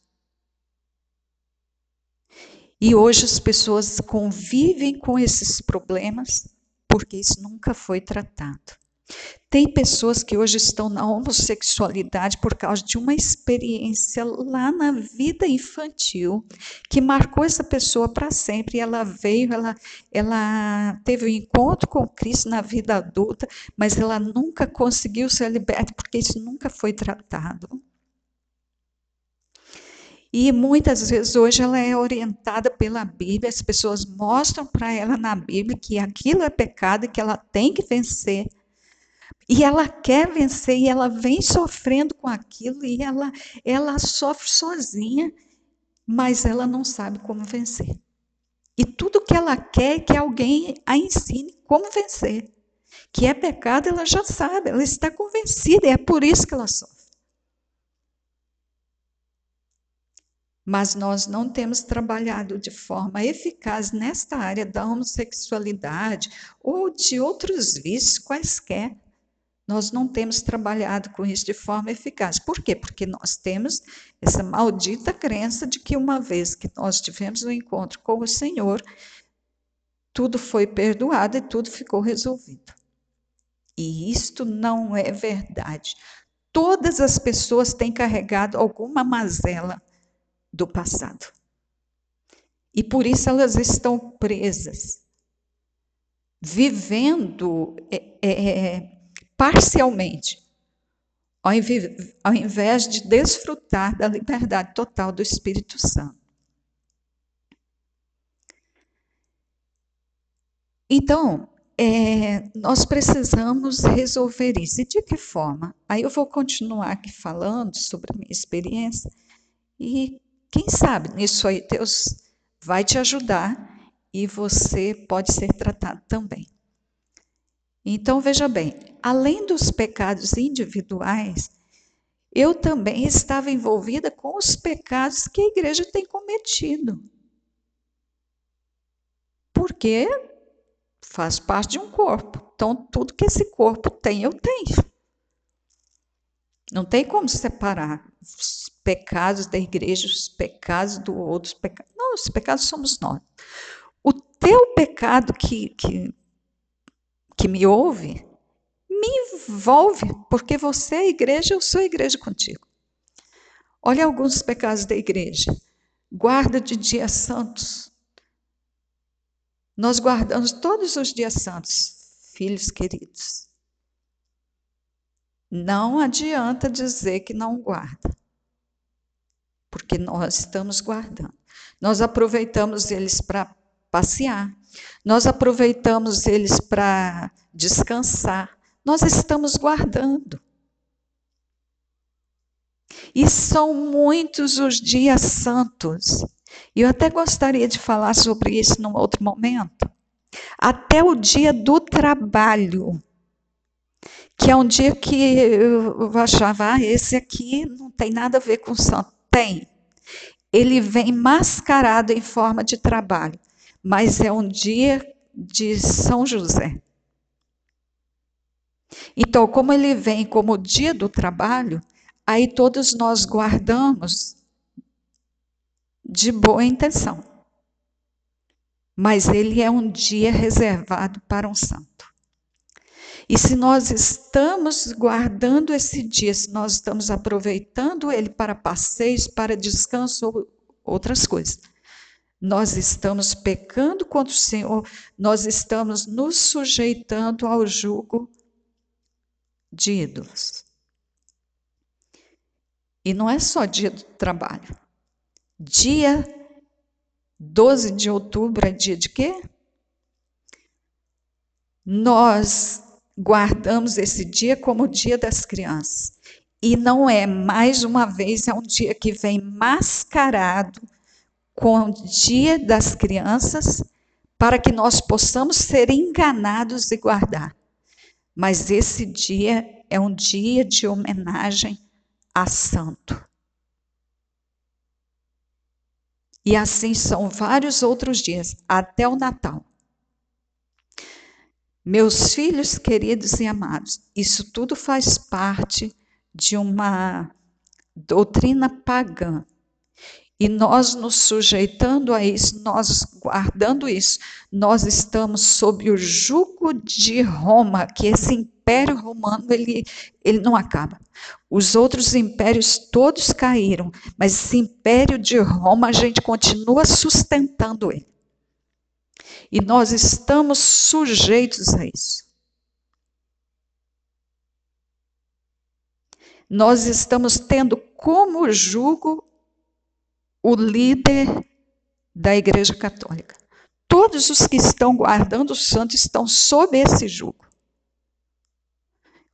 E 2.80 2.96
hoje 2.96 3.26
as 3.26 3.42
pessoas 3.42 4.00
convivem 4.00 4.98
com 4.98 5.20
esses 5.20 5.60
problemas 5.60 6.56
porque 6.98 7.18
isso 7.18 7.42
nunca 7.44 7.76
foi 7.76 8.02
tratado. 8.02 8.74
Tem 9.50 9.72
pessoas 9.72 10.24
que 10.24 10.36
hoje 10.36 10.58
estão 10.58 10.90
na 10.90 11.10
homossexualidade 11.10 12.40
por 12.40 12.56
causa 12.56 12.84
de 12.84 12.98
uma 12.98 13.14
experiência 13.14 14.26
lá 14.26 14.72
na 14.72 14.92
vida 14.92 15.48
infantil 15.48 16.46
que 16.90 17.00
marcou 17.00 17.46
essa 17.46 17.64
pessoa 17.64 18.12
para 18.12 18.32
sempre. 18.32 18.80
Ela 18.80 19.04
veio, 19.04 19.54
ela, 19.54 19.76
ela 20.12 21.00
teve 21.06 21.26
um 21.26 21.30
encontro 21.30 21.88
com 21.88 22.06
Cristo 22.08 22.50
na 22.50 22.62
vida 22.62 22.98
adulta, 22.98 23.48
mas 23.78 23.98
ela 23.98 24.20
nunca 24.20 24.68
conseguiu 24.68 25.30
ser 25.30 25.50
liberta 25.50 25.94
porque 25.96 26.18
isso 26.18 26.40
nunca 26.40 26.70
foi 26.70 26.92
tratado. 26.92 27.82
E 30.40 30.52
muitas 30.52 31.10
vezes 31.10 31.36
hoje 31.36 31.64
ela 31.64 31.80
é 31.80 31.98
orientada 31.98 32.70
pela 32.70 33.04
Bíblia, 33.04 33.50
as 33.50 33.60
pessoas 33.60 34.06
mostram 34.06 34.68
para 34.68 34.94
ela 34.94 35.18
na 35.18 35.36
Bíblia 35.36 35.76
que 35.76 35.98
aquilo 35.98 36.44
é 36.44 36.50
pecado 36.52 37.06
e 37.06 37.08
que 37.08 37.20
ela 37.20 37.38
tem 37.38 37.74
que 37.74 37.84
vencer. 37.84 38.46
E 39.50 39.64
ela 39.64 39.90
quer 39.90 40.32
vencer 40.32 40.78
e 40.78 40.88
ela 40.88 41.10
vem 41.10 41.42
sofrendo 41.42 42.14
com 42.14 42.28
aquilo 42.28 42.86
e 42.86 43.02
ela, 43.02 43.32
ela 43.66 43.98
sofre 43.98 44.48
sozinha, 44.48 45.34
mas 46.06 46.46
ela 46.46 46.68
não 46.68 46.84
sabe 46.84 47.18
como 47.18 47.44
vencer. 47.44 48.00
E 48.78 48.86
tudo 48.86 49.26
que 49.26 49.36
ela 49.36 49.58
quer 49.58 49.96
é 49.96 50.00
que 50.00 50.16
alguém 50.16 50.76
a 50.86 50.96
ensine 50.96 51.58
como 51.66 51.90
vencer. 51.90 52.48
Que 53.12 53.26
é 53.26 53.34
pecado, 53.34 53.90
ela 53.90 54.06
já 54.06 54.24
sabe, 54.24 54.70
ela 54.70 54.84
está 54.84 55.10
convencida, 55.10 55.88
e 55.88 55.90
é 55.90 55.98
por 55.98 56.24
isso 56.24 56.46
que 56.46 56.54
ela 56.54 56.68
sofre. 56.68 57.07
Mas 60.70 60.96
nós 60.96 61.28
não 61.28 61.48
temos 61.48 61.80
trabalhado 61.80 62.60
de 62.60 62.70
forma 62.70 63.24
eficaz 63.24 63.94
nesta 63.94 64.36
área 64.36 64.66
da 64.66 64.86
homossexualidade 64.86 66.30
ou 66.62 66.94
de 66.94 67.22
outros 67.22 67.76
vícios 67.76 68.20
quaisquer. 68.20 68.94
Nós 69.66 69.94
não 69.94 70.10
temos 70.10 70.42
trabalhado 70.42 71.10
com 71.12 71.26
isso 71.26 71.46
de 71.46 71.54
forma 71.54 71.92
eficaz. 71.92 72.38
Por 72.38 72.62
quê? 72.62 72.76
Porque 72.76 73.06
nós 73.06 73.38
temos 73.38 73.82
essa 74.22 74.44
maldita 74.44 75.14
crença 75.14 75.66
de 75.66 75.80
que 75.80 75.96
uma 75.96 76.20
vez 76.20 76.54
que 76.54 76.70
nós 76.76 77.00
tivemos 77.00 77.44
um 77.44 77.52
encontro 77.52 78.00
com 78.00 78.20
o 78.20 78.28
Senhor, 78.28 78.84
tudo 80.12 80.38
foi 80.38 80.68
perdoado 80.68 81.38
e 81.38 81.42
tudo 81.42 81.72
ficou 81.72 82.02
resolvido. 82.02 82.74
E 83.78 84.12
isto 84.12 84.44
não 84.44 84.98
é 84.98 85.14
verdade. 85.14 85.96
Todas 86.52 87.00
as 87.00 87.18
pessoas 87.18 87.74
têm 87.74 87.90
carregado 87.90 88.58
alguma 88.58 89.02
mazela 89.02 89.82
do 90.52 90.68
passado. 90.68 91.32
E 92.74 92.84
por 92.84 93.06
isso 93.06 93.30
elas 93.30 93.56
estão 93.56 93.98
presas, 93.98 95.02
vivendo 96.42 97.76
é, 97.92 98.20
é, 98.22 98.92
parcialmente, 99.36 100.40
ao 101.42 102.34
invés 102.34 102.88
de 102.88 103.08
desfrutar 103.08 103.98
da 103.98 104.08
liberdade 104.08 104.74
total 104.74 105.12
do 105.12 105.22
Espírito 105.22 105.80
Santo. 105.80 106.18
Então, 110.90 111.50
é, 111.78 112.50
nós 112.56 112.86
precisamos 112.86 113.84
resolver 113.84 114.54
isso. 114.60 114.82
E 114.82 114.86
de 114.86 115.02
que 115.02 115.18
forma? 115.18 115.76
Aí 115.88 116.02
eu 116.02 116.10
vou 116.10 116.26
continuar 116.26 116.92
aqui 116.92 117.12
falando 117.12 117.76
sobre 117.76 118.12
a 118.14 118.18
minha 118.18 118.32
experiência 118.32 119.12
e 119.80 120.20
quem 120.50 120.70
sabe 120.70 121.14
nisso 121.14 121.48
aí 121.48 121.66
Deus 121.68 122.06
vai 122.64 122.84
te 122.84 122.98
ajudar 122.98 123.92
e 124.14 124.26
você 124.26 124.94
pode 124.94 125.34
ser 125.34 125.54
tratado 125.54 126.02
também. 126.08 126.48
Então, 127.86 128.20
veja 128.20 128.48
bem, 128.48 128.76
além 129.02 129.46
dos 129.46 129.72
pecados 129.72 130.36
individuais, 130.38 131.50
eu 132.34 132.54
também 132.54 133.06
estava 133.06 133.50
envolvida 133.50 134.12
com 134.12 134.38
os 134.38 134.56
pecados 134.56 135.28
que 135.28 135.42
a 135.42 135.48
igreja 135.48 135.86
tem 135.86 136.06
cometido. 136.06 137.02
Porque 139.54 140.08
faz 141.02 141.40
parte 141.40 141.72
de 141.72 141.80
um 141.80 141.90
corpo. 141.90 142.52
Então, 142.54 142.76
tudo 142.76 143.14
que 143.14 143.26
esse 143.26 143.46
corpo 143.52 143.90
tem, 143.90 144.24
eu 144.24 144.34
tenho. 144.34 144.86
Não 146.72 146.84
tem 146.84 147.06
como 147.06 147.30
separar 147.30 148.06
pecados 148.88 149.48
da 149.48 149.58
igreja, 149.58 150.08
os 150.08 150.30
pecados 150.30 150.98
do 150.98 151.14
outro. 151.14 151.54
Não, 151.94 152.14
os 152.14 152.30
pecados 152.30 152.70
somos 152.70 152.98
nós. 153.02 153.20
O 154.02 154.14
teu 154.14 154.68
pecado 154.68 155.34
que, 155.34 155.68
que 155.70 156.14
que 157.38 157.48
me 157.48 157.68
ouve, 157.68 158.26
me 158.90 159.08
envolve, 159.36 160.08
porque 160.30 160.58
você 160.58 160.96
é 160.96 161.10
igreja, 161.10 161.54
eu 161.54 161.62
sou 161.62 161.82
igreja 161.82 162.18
contigo. 162.18 162.66
Olha 163.80 164.06
alguns 164.06 164.42
pecados 164.42 164.86
da 164.86 164.96
igreja. 164.96 165.56
Guarda 166.12 166.60
de 166.60 166.76
dias 166.76 167.12
santos. 167.12 167.92
Nós 169.76 170.00
guardamos 170.00 170.52
todos 170.52 170.96
os 170.96 171.14
dias 171.14 171.34
santos, 171.34 172.32
filhos 172.34 172.72
queridos. 172.72 173.48
Não 175.52 176.00
adianta 176.00 176.70
dizer 176.70 177.20
que 177.20 177.34
não 177.34 177.60
guarda, 177.60 178.10
porque 179.78 180.00
nós 180.00 180.40
estamos 180.40 180.82
guardando. 180.82 181.34
Nós 181.80 182.02
aproveitamos 182.02 182.90
eles 182.90 183.22
para 183.22 183.56
passear, 183.92 184.52
nós 185.06 185.28
aproveitamos 185.28 186.26
eles 186.26 186.60
para 186.60 187.32
descansar, 187.54 188.50
nós 188.84 189.04
estamos 189.04 189.56
guardando. 189.56 190.42
E 193.14 193.30
são 193.30 193.74
muitos 193.74 194.58
os 194.58 194.82
dias 194.82 195.22
santos. 195.22 196.26
E 196.76 196.82
eu 196.82 196.90
até 196.90 197.10
gostaria 197.10 197.68
de 197.68 197.78
falar 197.78 198.16
sobre 198.16 198.60
isso 198.60 198.82
num 198.82 198.96
outro 198.96 199.24
momento. 199.24 199.88
Até 200.58 201.04
o 201.04 201.14
dia 201.14 201.54
do 201.54 201.80
trabalho, 201.80 203.00
que 204.36 204.50
é 204.50 204.56
um 204.56 204.66
dia 204.66 204.96
que 204.96 205.16
eu 205.16 206.18
achava, 206.18 206.74
ah, 206.74 206.82
esse 206.82 207.16
aqui 207.16 207.66
não 207.66 207.92
tem 207.92 208.12
nada 208.12 208.38
a 208.38 208.42
ver 208.42 208.58
com 208.58 208.74
santo. 208.74 209.17
Tem. 209.38 209.68
Ele 210.52 210.80
vem 210.80 211.12
mascarado 211.12 212.12
em 212.12 212.22
forma 212.22 212.64
de 212.64 212.78
trabalho 212.78 213.40
mas 213.90 214.20
é 214.20 214.30
um 214.30 214.46
dia 214.46 215.02
de 215.34 215.80
São 215.80 216.26
José. 216.26 216.82
Então, 219.16 219.48
como 219.48 219.72
ele 219.72 219.96
vem 219.96 220.26
como 220.26 220.52
o 220.52 220.58
dia 220.58 220.94
do 220.94 221.08
trabalho, 221.08 221.82
aí 222.26 222.54
todos 222.54 222.94
nós 222.94 223.24
guardamos 223.24 224.36
de 226.04 226.34
boa 226.34 226.66
intenção. 226.66 227.24
Mas 228.94 229.30
ele 229.30 229.62
é 229.62 229.72
um 229.72 229.90
dia 229.90 230.34
reservado 230.34 231.22
para 231.22 231.48
um 231.48 231.56
santo. 231.56 231.87
E 233.30 233.38
se 233.38 233.56
nós 233.56 233.92
estamos 233.92 234.94
guardando 234.94 235.74
esse 235.74 236.02
dia, 236.02 236.34
se 236.34 236.50
nós 236.52 236.74
estamos 236.74 237.12
aproveitando 237.12 238.10
ele 238.10 238.30
para 238.30 238.56
passeios, 238.56 239.28
para 239.28 239.58
descanso 239.58 240.28
ou 240.28 240.48
outras 240.84 241.28
coisas, 241.28 241.60
nós 242.40 242.78
estamos 242.78 243.34
pecando 243.34 244.06
contra 244.06 244.32
o 244.32 244.38
Senhor, 244.38 244.88
nós 245.18 245.46
estamos 245.46 246.06
nos 246.06 246.38
sujeitando 246.38 247.46
ao 247.46 247.68
jugo 247.68 248.32
de 249.72 249.92
ídolos. 249.92 250.64
E 253.04 253.14
não 253.14 253.30
é 253.30 253.40
só 253.40 253.66
dia 253.66 253.90
do 253.92 254.04
trabalho. 254.04 254.78
Dia 255.60 256.24
12 257.40 257.92
de 257.92 258.10
outubro 258.10 258.66
é 258.68 258.72
dia 258.72 258.96
de 258.96 259.10
quê? 259.10 259.42
Nós 261.86 262.87
guardamos 263.18 263.98
esse 263.98 264.24
dia 264.24 264.56
como 264.56 264.84
o 264.84 264.88
dia 264.88 265.18
das 265.18 265.46
crianças. 265.46 266.14
E 266.62 266.76
não 266.76 267.10
é, 267.10 267.26
mais 267.26 267.84
uma 267.84 268.06
vez, 268.06 268.48
é 268.48 268.54
um 268.54 268.62
dia 268.62 268.94
que 268.94 269.12
vem 269.12 269.42
mascarado 269.42 270.82
com 271.56 271.80
o 271.80 271.92
dia 271.92 272.60
das 272.60 272.94
crianças 272.94 273.84
para 274.38 274.60
que 274.60 274.72
nós 274.72 275.02
possamos 275.02 275.58
ser 275.58 275.90
enganados 275.90 276.92
e 276.92 276.98
guardar. 276.98 277.56
Mas 278.36 278.70
esse 278.70 279.06
dia 279.06 279.68
é 279.90 280.00
um 280.00 280.14
dia 280.14 280.64
de 280.64 280.88
homenagem 280.88 281.80
a 282.34 282.46
santo. 282.46 283.20
E 286.46 286.56
assim 286.56 286.94
são 286.94 287.28
vários 287.28 287.82
outros 287.84 288.20
dias, 288.20 288.56
até 288.70 289.08
o 289.08 289.16
Natal. 289.16 289.67
Meus 291.90 292.34
filhos 292.34 292.78
queridos 292.78 293.40
e 293.40 293.48
amados, 293.48 294.02
isso 294.14 294.52
tudo 294.52 294.76
faz 294.76 295.18
parte 295.18 295.96
de 296.36 296.58
uma 296.58 297.32
doutrina 297.96 298.68
pagã 298.68 299.46
e 300.38 300.50
nós 300.50 300.96
nos 300.96 301.16
sujeitando 301.16 302.14
a 302.14 302.22
isso, 302.22 302.62
nós 302.62 303.06
guardando 303.22 303.88
isso, 303.88 304.20
nós 304.52 304.84
estamos 304.84 305.40
sob 305.40 305.90
o 305.90 305.96
jugo 305.96 306.74
de 306.74 307.22
Roma, 307.22 307.88
que 307.88 308.08
esse 308.08 308.34
império 308.34 309.00
romano 309.00 309.46
ele, 309.50 309.86
ele 310.26 310.42
não 310.42 310.58
acaba. 310.58 311.00
Os 311.50 311.74
outros 311.74 312.14
impérios 312.14 312.78
todos 312.78 313.32
caíram, 313.32 313.94
mas 314.18 314.34
esse 314.34 314.58
império 314.58 315.18
de 315.18 315.38
Roma 315.38 315.88
a 315.88 315.94
gente 315.94 316.22
continua 316.22 316.84
sustentando 316.84 317.94
ele. 317.94 318.17
E 319.52 319.62
nós 319.62 319.92
estamos 319.92 320.60
sujeitos 320.60 321.74
a 321.74 321.86
isso. 321.86 322.26
Nós 326.50 326.86
estamos 326.86 327.40
tendo 327.40 327.78
como 327.78 328.50
jugo 328.52 329.28
o 330.42 330.56
líder 330.56 331.28
da 332.16 332.36
Igreja 332.36 332.74
Católica. 332.74 333.36
Todos 333.88 334.30
os 334.30 334.48
que 334.48 334.58
estão 334.58 334.96
guardando 334.96 335.52
o 335.52 335.56
santo 335.56 335.96
estão 335.96 336.28
sob 336.28 336.78
esse 336.78 337.08
jugo. 337.08 337.46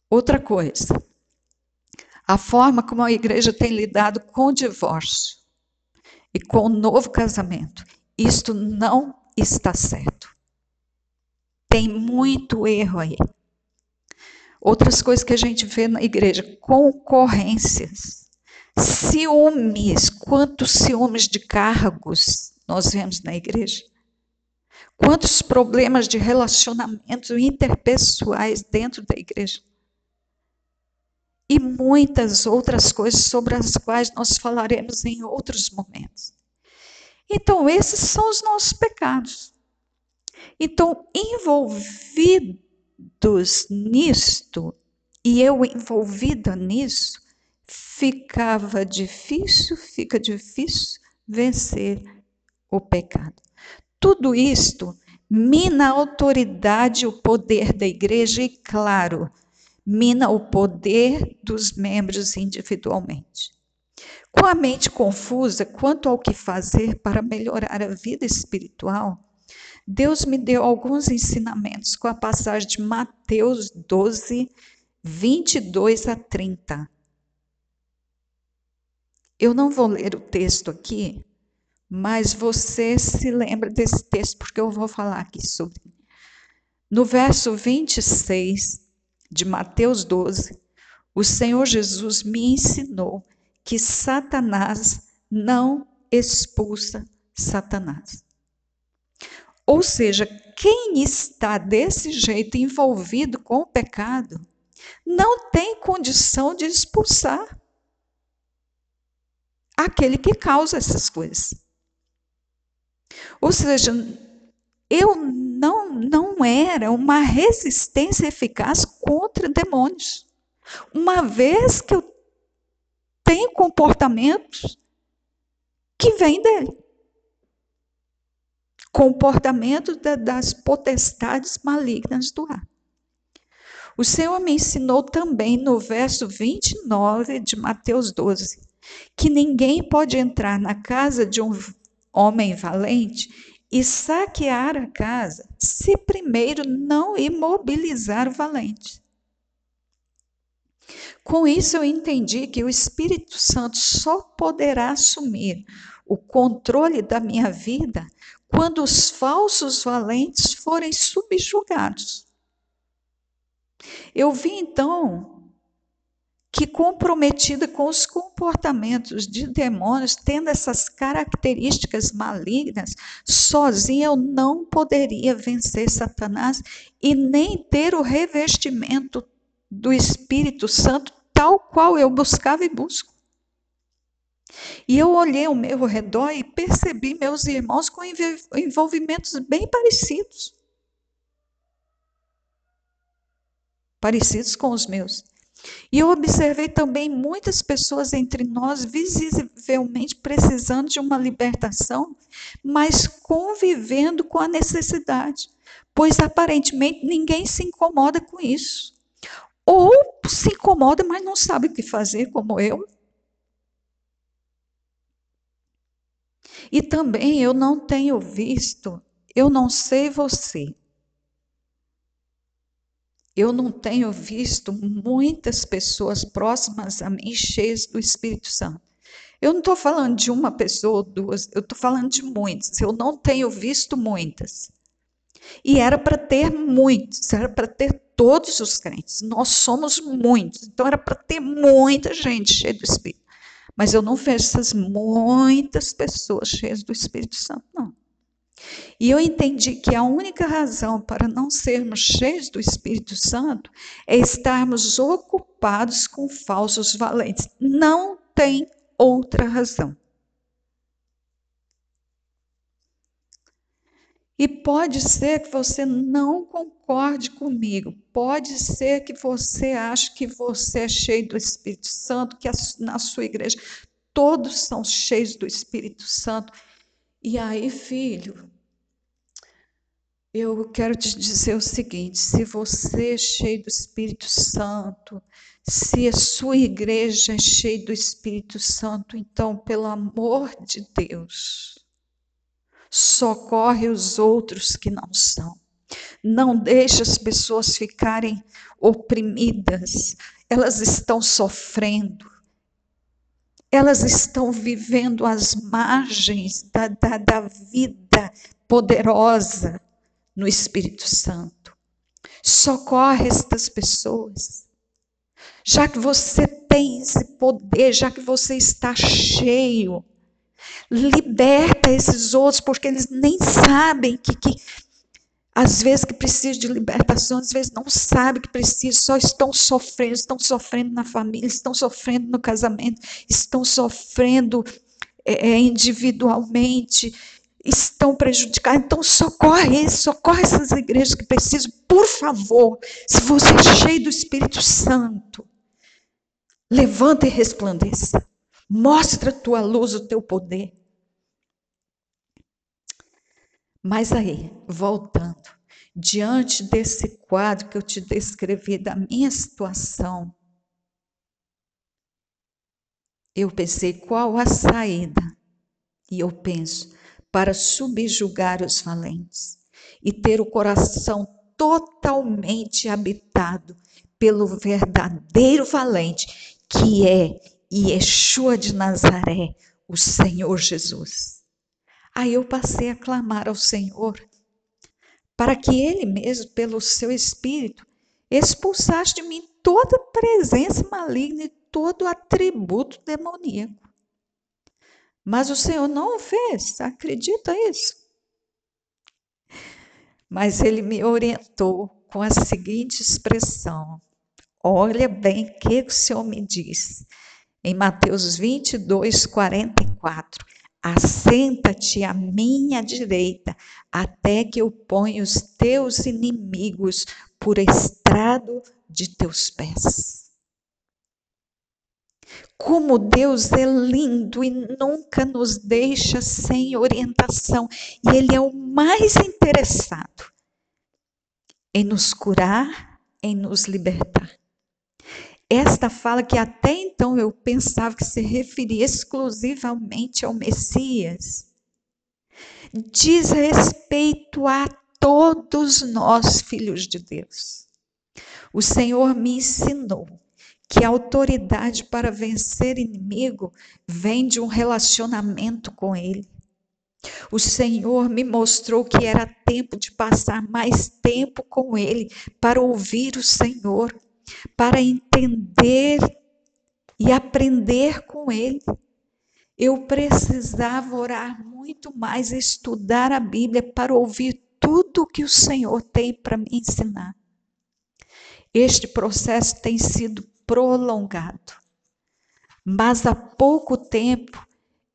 Outra 0.09 0.39
coisa, 0.39 1.01
a 2.27 2.37
forma 2.37 2.83
como 2.83 3.01
a 3.01 3.11
igreja 3.11 3.51
tem 3.51 3.71
lidado 3.75 4.19
com 4.19 4.47
o 4.47 4.53
divórcio 4.53 5.37
e 6.33 6.39
com 6.39 6.65
o 6.65 6.69
novo 6.69 7.09
casamento, 7.09 7.83
isto 8.17 8.53
não 8.53 9.22
está 9.37 9.73
certo. 9.73 10.29
Tem 11.69 11.87
muito 11.87 12.67
erro 12.67 12.99
aí. 12.99 13.15
Outras 14.61 15.01
coisas 15.01 15.23
que 15.23 15.33
a 15.33 15.37
gente 15.37 15.65
vê 15.65 15.87
na 15.87 16.01
igreja, 16.01 16.43
concorrências, 16.61 18.29
ciúmes, 18.77 20.09
quantos 20.09 20.71
ciúmes 20.71 21.27
de 21.27 21.39
cargos 21.39 22.53
nós 22.67 22.91
vemos 22.91 23.21
na 23.21 23.35
igreja. 23.35 23.83
Quantos 24.95 25.41
problemas 25.41 26.07
de 26.07 26.17
relacionamentos 26.17 27.31
interpessoais 27.31 28.63
dentro 28.63 29.03
da 29.05 29.15
igreja. 29.17 29.59
E 31.49 31.59
muitas 31.59 32.45
outras 32.45 32.91
coisas 32.91 33.25
sobre 33.25 33.55
as 33.55 33.73
quais 33.73 34.13
nós 34.15 34.37
falaremos 34.37 35.03
em 35.03 35.23
outros 35.23 35.69
momentos. 35.71 36.33
Então, 37.35 37.67
esses 37.67 37.99
são 37.99 38.29
os 38.29 38.43
nossos 38.43 38.73
pecados. 38.73 39.55
Então, 40.59 41.07
envolvidos 41.15 42.27
nisto, 43.71 44.75
e 45.25 45.41
eu 45.41 45.65
envolvida 45.65 46.55
nisso, 46.55 47.19
ficava 47.65 48.85
difícil, 48.85 49.75
fica 49.75 50.19
difícil 50.19 51.01
vencer 51.27 52.03
o 52.69 52.79
pecado. 52.79 53.41
Tudo 53.99 54.35
isto 54.35 54.95
mina 55.27 55.87
a 55.87 55.91
autoridade 55.91 57.07
o 57.07 57.13
poder 57.13 57.73
da 57.73 57.87
igreja 57.87 58.43
e, 58.43 58.49
claro, 58.49 59.31
mina 59.83 60.29
o 60.29 60.39
poder 60.39 61.35
dos 61.41 61.71
membros 61.73 62.37
individualmente. 62.37 63.51
Com 64.35 64.47
a 64.47 64.55
mente 64.55 64.89
confusa 64.89 65.63
quanto 65.63 66.09
ao 66.09 66.17
que 66.17 66.33
fazer 66.33 66.99
para 66.99 67.21
melhorar 67.21 67.83
a 67.83 67.93
vida 67.93 68.25
espiritual, 68.25 69.23
Deus 69.87 70.25
me 70.25 70.39
deu 70.39 70.63
alguns 70.63 71.07
ensinamentos 71.07 71.95
com 71.95 72.07
a 72.07 72.15
passagem 72.15 72.67
de 72.67 72.81
Mateus 72.81 73.69
12, 73.69 74.49
22 75.03 76.07
a 76.07 76.15
30. 76.15 76.89
Eu 79.37 79.53
não 79.53 79.69
vou 79.69 79.85
ler 79.85 80.15
o 80.15 80.19
texto 80.19 80.71
aqui, 80.71 81.23
mas 81.87 82.33
você 82.33 82.97
se 82.97 83.29
lembra 83.29 83.69
desse 83.69 84.03
texto, 84.09 84.39
porque 84.39 84.59
eu 84.59 84.71
vou 84.71 84.87
falar 84.87 85.19
aqui 85.19 85.45
sobre. 85.45 85.79
No 86.89 87.05
verso 87.05 87.55
26 87.55 88.81
de 89.29 89.45
Mateus 89.45 90.03
12, 90.03 90.59
o 91.13 91.23
Senhor 91.23 91.65
Jesus 91.67 92.23
me 92.23 92.53
ensinou 92.53 93.23
que 93.63 93.79
Satanás 93.79 95.07
não 95.29 95.87
expulsa 96.11 97.05
Satanás. 97.33 98.23
Ou 99.65 99.81
seja, 99.81 100.25
quem 100.55 101.01
está 101.01 101.57
desse 101.57 102.11
jeito 102.11 102.57
envolvido 102.57 103.39
com 103.39 103.57
o 103.61 103.65
pecado 103.65 104.39
não 105.05 105.49
tem 105.49 105.77
condição 105.77 106.53
de 106.53 106.65
expulsar 106.65 107.57
aquele 109.75 110.17
que 110.17 110.35
causa 110.35 110.77
essas 110.77 111.09
coisas. 111.09 111.55
Ou 113.39 113.51
seja, 113.51 113.93
eu 114.89 115.15
não, 115.15 115.91
não 115.93 116.45
era 116.45 116.91
uma 116.91 117.19
resistência 117.19 118.27
eficaz 118.27 118.85
contra 118.85 119.49
demônios. 119.49 120.25
Uma 120.93 121.21
vez 121.21 121.81
que 121.81 121.95
eu 121.95 122.12
tenho 123.23 123.51
comportamentos 123.51 124.77
que 125.97 126.15
vêm 126.15 126.41
dele. 126.41 126.77
Comportamento 128.91 129.95
das 129.95 130.53
potestades 130.53 131.59
malignas 131.63 132.31
do 132.31 132.45
ar. 132.45 132.67
O 133.97 134.03
Senhor 134.03 134.39
me 134.39 134.53
ensinou 134.53 135.03
também 135.03 135.57
no 135.57 135.79
verso 135.79 136.27
29 136.27 137.39
de 137.39 137.55
Mateus 137.55 138.11
12 138.11 138.61
que 139.15 139.29
ninguém 139.29 139.87
pode 139.87 140.17
entrar 140.17 140.59
na 140.59 140.75
casa 140.75 141.25
de 141.25 141.41
um 141.41 141.51
homem 142.11 142.55
valente, 142.55 143.53
e 143.71 143.83
saquear 143.83 144.77
a 144.77 144.85
casa, 144.85 145.49
se 145.57 145.97
primeiro 145.97 146.61
não 146.67 147.17
imobilizar 147.17 148.27
o 148.27 148.31
valente. 148.31 149.01
Com 151.23 151.47
isso, 151.47 151.77
eu 151.77 151.83
entendi 151.83 152.47
que 152.47 152.63
o 152.63 152.69
Espírito 152.69 153.37
Santo 153.39 153.77
só 153.77 154.21
poderá 154.21 154.91
assumir 154.91 155.65
o 156.05 156.17
controle 156.17 157.01
da 157.01 157.19
minha 157.19 157.49
vida 157.49 158.05
quando 158.47 158.83
os 158.83 159.09
falsos 159.09 159.83
valentes 159.83 160.53
forem 160.53 160.91
subjugados. 160.91 162.27
Eu 164.13 164.31
vi 164.31 164.51
então 164.51 165.33
que 166.51 166.67
comprometida 166.67 167.67
com 167.67 167.87
os 167.87 168.05
comportamentos 168.05 169.25
de 169.25 169.47
demônios, 169.47 170.15
tendo 170.15 170.51
essas 170.51 170.87
características 170.87 172.11
malignas, 172.11 172.93
sozinha 173.25 174.05
eu 174.05 174.15
não 174.15 174.63
poderia 174.63 175.33
vencer 175.33 175.89
Satanás 175.89 176.61
e 177.01 177.15
nem 177.15 177.57
ter 177.57 177.95
o 177.95 178.03
revestimento 178.03 179.25
do 179.79 179.91
Espírito 179.91 180.67
Santo 180.67 181.11
tal 181.33 181.59
qual 181.59 181.97
eu 181.97 182.09
buscava 182.09 182.63
e 182.63 182.69
busco. 182.69 183.13
E 184.87 184.99
eu 184.99 185.11
olhei 185.11 185.45
ao 185.45 185.55
meu 185.55 185.83
redor 185.85 186.29
e 186.31 186.43
percebi 186.43 187.17
meus 187.19 187.45
irmãos 187.45 187.89
com 187.89 188.01
envolvimentos 188.55 189.33
bem 189.39 189.67
parecidos. 189.67 190.55
Parecidos 193.99 194.55
com 194.55 194.69
os 194.71 194.85
meus. 194.85 195.23
E 195.91 195.99
eu 195.99 196.09
observei 196.09 196.67
também 196.67 197.09
muitas 197.09 197.61
pessoas 197.61 198.11
entre 198.13 198.43
nós 198.43 198.83
visivelmente 198.83 200.15
precisando 200.15 200.89
de 200.89 200.99
uma 200.99 201.17
libertação, 201.17 202.15
mas 202.61 203.07
convivendo 203.07 204.23
com 204.25 204.39
a 204.39 204.47
necessidade, 204.47 205.49
pois 205.95 206.19
aparentemente 206.19 207.05
ninguém 207.05 207.45
se 207.45 207.63
incomoda 207.63 208.19
com 208.19 208.41
isso. 208.41 208.92
Ou 209.65 209.91
se 210.27 210.49
incomoda, 210.49 211.03
mas 211.03 211.23
não 211.23 211.35
sabe 211.35 211.67
o 211.67 211.73
que 211.73 211.83
fazer, 211.83 212.27
como 212.31 212.59
eu. 212.59 212.85
E 216.71 216.81
também 216.81 217.41
eu 217.41 217.53
não 217.53 217.79
tenho 217.79 218.19
visto, 218.19 219.01
eu 219.35 219.49
não 219.49 219.69
sei 219.69 220.09
você, 220.09 220.75
eu 223.35 223.51
não 223.51 223.71
tenho 223.71 224.11
visto 224.11 224.71
muitas 224.73 225.65
pessoas 225.65 226.23
próximas 226.23 227.01
a 227.01 227.09
mim 227.09 227.33
cheias 227.33 227.85
do 227.87 227.99
Espírito 227.99 228.47
Santo. 228.47 228.81
Eu 229.41 229.51
não 229.53 229.59
estou 229.59 229.75
falando 229.75 230.15
de 230.15 230.31
uma 230.31 230.51
pessoa 230.51 230.97
ou 230.97 231.03
duas, 231.03 231.49
eu 231.53 231.59
estou 231.59 231.77
falando 231.77 232.09
de 232.09 232.23
muitas. 232.23 232.79
Eu 232.79 232.93
não 232.93 233.17
tenho 233.17 233.49
visto 233.49 233.97
muitas. 233.97 234.71
E 235.63 235.79
era 235.79 235.97
para 235.97 236.17
ter 236.17 236.51
muitos, 236.51 237.31
era 237.33 237.49
para 237.49 237.67
ter 237.67 238.01
todos 238.15 238.59
os 238.59 238.77
crentes. 238.77 239.21
Nós 239.21 239.49
somos 239.49 239.99
muitos, 239.99 240.63
então 240.63 240.87
era 240.87 240.97
para 240.97 241.15
ter 241.15 241.39
muita 241.39 242.13
gente 242.13 242.53
cheia 242.53 242.73
do 242.73 242.83
Espírito. 242.83 243.23
Mas 243.75 243.93
eu 243.93 244.01
não 244.01 244.15
vejo 244.15 244.45
essas 244.45 244.73
muitas 244.73 245.93
pessoas 245.93 246.49
cheias 246.49 246.83
do 246.83 246.91
Espírito 246.91 247.35
Santo, 247.35 247.65
não. 247.73 247.93
E 248.99 249.09
eu 249.09 249.19
entendi 249.19 249.75
que 249.75 249.95
a 249.95 250.03
única 250.03 250.47
razão 250.47 251.01
para 251.01 251.27
não 251.27 251.49
sermos 251.49 251.99
cheios 251.99 252.49
do 252.49 252.59
Espírito 252.59 253.15
Santo 253.15 253.69
é 254.07 254.15
estarmos 254.15 254.99
ocupados 254.99 256.07
com 256.07 256.29
falsos 256.29 256.95
valentes. 256.95 257.49
Não 257.59 258.17
tem 258.33 258.67
outra 258.97 259.47
razão. 259.47 259.95
E 264.43 264.47
pode 264.49 264.99
ser 264.99 265.39
que 265.39 265.49
você 265.49 265.85
não 265.85 266.45
concorde 266.45 267.31
comigo, 267.31 267.93
pode 268.11 268.59
ser 268.59 268.99
que 268.99 269.13
você 269.13 269.71
ache 269.71 270.13
que 270.13 270.27
você 270.27 270.79
é 270.79 270.87
cheio 270.89 271.29
do 271.29 271.37
Espírito 271.37 271.87
Santo, 271.87 272.35
que 272.35 272.49
na 272.81 272.99
sua 272.99 273.23
igreja 273.23 273.57
todos 274.13 274.59
são 274.59 274.83
cheios 274.83 275.37
do 275.37 275.47
Espírito 275.47 276.03
Santo. 276.03 276.51
E 277.23 277.37
aí, 277.37 277.69
filho, 277.69 278.51
eu 280.33 280.69
quero 280.71 280.93
te 280.93 281.17
dizer 281.17 281.55
o 281.55 281.61
seguinte: 281.61 282.17
se 282.17 282.43
você 282.43 283.13
é 283.13 283.17
cheio 283.17 283.63
do 283.63 283.69
Espírito 283.69 284.27
Santo, 284.27 285.23
se 285.65 286.05
a 286.05 286.11
sua 286.11 286.57
igreja 286.57 287.35
é 287.35 287.39
cheia 287.39 287.85
do 287.85 287.93
Espírito 287.93 288.59
Santo, 288.59 289.15
então, 289.15 289.55
pelo 289.55 289.85
amor 289.85 290.53
de 290.65 290.85
Deus, 290.93 291.82
socorre 292.95 293.89
os 293.89 294.19
outros 294.19 294.75
que 294.75 294.91
não 294.91 295.11
são. 295.11 295.59
Não 296.23 296.55
deixe 296.55 297.01
as 297.01 297.17
pessoas 297.17 297.75
ficarem 297.75 298.43
oprimidas, 298.79 300.15
elas 300.47 300.79
estão 300.79 301.19
sofrendo, 301.19 302.29
elas 303.71 304.03
estão 304.03 304.51
vivendo 304.51 305.25
as 305.25 305.55
margens 305.55 306.69
da, 306.71 306.87
da, 306.87 307.17
da 307.17 307.41
vida 307.71 308.31
poderosa 308.67 309.81
no 310.35 310.47
Espírito 310.47 311.09
Santo. 311.09 311.75
Socorre 312.43 313.27
estas 313.27 313.69
pessoas. 313.69 314.67
Já 315.65 315.87
que 315.87 315.97
você 315.97 316.45
tem 316.45 317.01
esse 317.01 317.25
poder, 317.39 317.91
já 317.91 318.11
que 318.11 318.21
você 318.21 318.55
está 318.55 318.93
cheio, 318.93 320.05
liberta 320.89 321.91
esses 321.91 322.33
outros, 322.33 322.59
porque 322.59 322.87
eles 322.87 323.09
nem 323.09 323.37
sabem 323.39 324.17
que, 324.17 324.35
que 324.35 324.55
às 325.55 325.83
vezes 325.83 326.03
que 326.03 326.13
precisam 326.13 326.59
de 326.59 326.67
libertação, 326.67 327.37
às 327.37 327.51
vezes 327.51 327.71
não 327.71 327.85
sabem 327.87 328.41
que 328.41 328.49
precisam, 328.49 329.01
só 329.01 329.17
estão 329.17 329.53
sofrendo, 329.53 330.13
estão 330.13 330.39
sofrendo 330.39 330.93
na 330.93 331.05
família, 331.05 331.45
estão 331.45 331.73
sofrendo 331.73 332.27
no 332.31 332.39
casamento, 332.39 333.01
estão 333.29 333.63
sofrendo 333.63 334.63
é, 335.25 335.51
é 335.51 335.59
individualmente, 335.59 337.13
estão 337.63 338.15
prejudicados. 338.15 338.83
Então, 338.83 339.03
socorre, 339.03 339.89
socorre 339.89 340.41
essas 340.41 340.71
igrejas 340.71 341.15
que 341.15 341.25
precisam, 341.25 341.71
por 341.87 342.05
favor. 342.07 342.79
Se 343.07 343.21
você 343.21 343.53
é 343.53 343.63
cheio 343.63 344.03
do 344.03 344.09
Espírito 344.09 344.61
Santo, 344.61 345.47
levanta 346.69 347.27
e 347.27 347.29
resplandeça. 347.29 348.25
Mostra 348.75 349.29
a 349.29 349.39
tua 349.39 349.61
luz, 349.61 349.93
o 349.93 350.07
teu 350.07 350.19
poder. 350.19 350.73
Mas 353.83 354.11
aí, 354.11 354.51
voltando, 354.67 355.43
diante 355.95 356.63
desse 356.63 357.19
quadro 357.19 357.69
que 357.69 357.77
eu 357.77 357.83
te 357.83 358.01
descrevi 358.01 358.79
da 358.79 358.95
minha 358.95 359.29
situação, 359.29 360.35
eu 363.35 363.51
pensei 363.51 363.93
qual 363.93 364.39
a 364.39 364.45
saída. 364.47 365.21
E 366.09 366.21
eu 366.21 366.31
penso, 366.31 366.95
para 367.31 367.53
subjugar 367.53 368.63
os 368.63 368.81
valentes 368.81 369.59
e 370.01 370.11
ter 370.11 370.41
o 370.41 370.47
coração 370.47 371.27
totalmente 371.55 372.89
habitado 372.89 373.77
pelo 374.17 374.47
verdadeiro 374.47 375.63
valente, 375.63 376.57
que 376.67 377.07
é 377.07 377.52
Yeshua 377.75 378.55
de 378.55 378.71
Nazaré, 378.71 379.55
o 379.87 379.97
Senhor 379.97 380.57
Jesus. 380.57 381.41
Aí 382.13 382.33
eu 382.33 382.45
passei 382.45 382.91
a 382.91 382.95
clamar 382.95 383.49
ao 383.49 383.55
Senhor 383.55 384.23
para 385.35 385.55
que 385.55 385.81
Ele 385.81 386.05
mesmo, 386.05 386.51
pelo 386.51 386.79
seu 386.79 387.11
Espírito, 387.11 387.83
expulsasse 388.29 389.15
de 389.15 389.23
mim 389.23 389.49
toda 389.63 389.97
presença 389.97 390.87
maligna 390.91 391.45
e 391.45 391.49
todo 391.49 392.05
atributo 392.05 393.01
demoníaco. 393.03 393.89
Mas 395.25 395.49
o 395.49 395.55
Senhor 395.55 395.87
não 395.87 396.17
o 396.17 396.19
fez, 396.19 396.79
acredita 396.79 397.57
isso? 397.67 397.95
Mas 400.29 400.61
ele 400.61 400.83
me 400.83 401.03
orientou 401.03 401.87
com 402.11 402.21
a 402.21 402.29
seguinte 402.29 403.01
expressão: 403.01 403.99
Olha 404.63 405.07
bem 405.07 405.45
o 405.45 405.59
que 405.59 405.81
o 405.81 405.91
Senhor 405.91 406.23
me 406.23 406.45
diz. 406.45 407.05
Em 407.63 407.73
Mateus 407.73 408.37
22, 408.37 409.25
44. 409.25 410.45
Assenta-te 410.81 412.03
à 412.03 412.13
minha 412.13 412.81
direita, 412.81 413.55
até 413.89 414.43
que 414.43 414.61
eu 414.61 414.69
ponha 414.69 415.23
os 415.23 415.35
teus 415.57 415.99
inimigos 415.99 417.05
por 417.39 417.57
estrado 417.57 418.61
de 418.89 419.15
teus 419.15 419.49
pés. 419.49 420.29
Como 422.57 422.99
Deus 422.99 423.53
é 423.53 423.65
lindo 423.65 424.43
e 424.43 424.49
nunca 424.49 425.23
nos 425.23 425.57
deixa 425.57 426.21
sem 426.21 426.75
orientação, 426.75 427.69
e 428.05 428.17
Ele 428.17 428.35
é 428.35 428.41
o 428.41 428.51
mais 428.51 429.15
interessado 429.15 430.33
em 431.73 431.85
nos 431.85 432.13
curar, 432.13 432.99
em 433.21 433.35
nos 433.35 433.65
libertar. 433.65 434.42
Esta 435.55 435.87
fala 435.87 436.23
que 436.23 436.35
até 436.35 436.73
então 436.73 437.15
eu 437.15 437.31
pensava 437.31 437.95
que 437.95 438.03
se 438.03 438.21
referia 438.21 438.83
exclusivamente 438.83 440.25
ao 440.25 440.33
Messias, 440.33 441.45
diz 442.91 443.29
respeito 443.29 444.47
a 444.47 444.67
todos 444.99 445.83
nós, 445.83 446.41
filhos 446.41 446.87
de 446.87 446.97
Deus. 446.97 447.67
O 448.51 448.63
Senhor 448.63 449.13
me 449.13 449.35
ensinou 449.35 450.07
que 450.67 450.83
a 450.83 450.87
autoridade 450.87 451.83
para 451.83 452.09
vencer 452.09 452.79
inimigo 452.79 453.53
vem 453.87 454.27
de 454.27 454.39
um 454.39 454.47
relacionamento 454.47 455.71
com 455.71 455.95
Ele. 455.95 456.27
O 457.31 457.37
Senhor 457.37 458.09
me 458.09 458.23
mostrou 458.23 458.83
que 458.83 459.05
era 459.05 459.27
tempo 459.45 459.77
de 459.77 459.91
passar 459.91 460.41
mais 460.49 460.89
tempo 460.89 461.43
com 461.43 461.77
Ele 461.77 462.09
para 462.41 462.59
ouvir 462.59 463.17
o 463.17 463.23
Senhor 463.23 463.93
para 464.55 464.81
entender 464.81 465.99
e 466.99 467.11
aprender 467.11 468.05
com 468.05 468.31
Ele. 468.31 468.59
Eu 469.57 469.85
precisava 469.85 470.95
orar 470.95 471.45
muito 471.45 471.95
mais, 471.95 472.31
estudar 472.31 473.11
a 473.11 473.19
Bíblia 473.19 473.61
para 473.61 473.93
ouvir 473.93 474.41
tudo 474.59 475.05
que 475.05 475.23
o 475.23 475.29
Senhor 475.29 475.81
tem 475.81 476.13
para 476.13 476.37
me 476.37 476.47
ensinar. 476.51 477.15
Este 478.53 478.87
processo 478.87 479.61
tem 479.61 479.77
sido 479.77 480.23
prolongado, 480.45 481.53
mas 482.63 483.05
há 483.05 483.15
pouco 483.15 483.77
tempo 483.77 484.45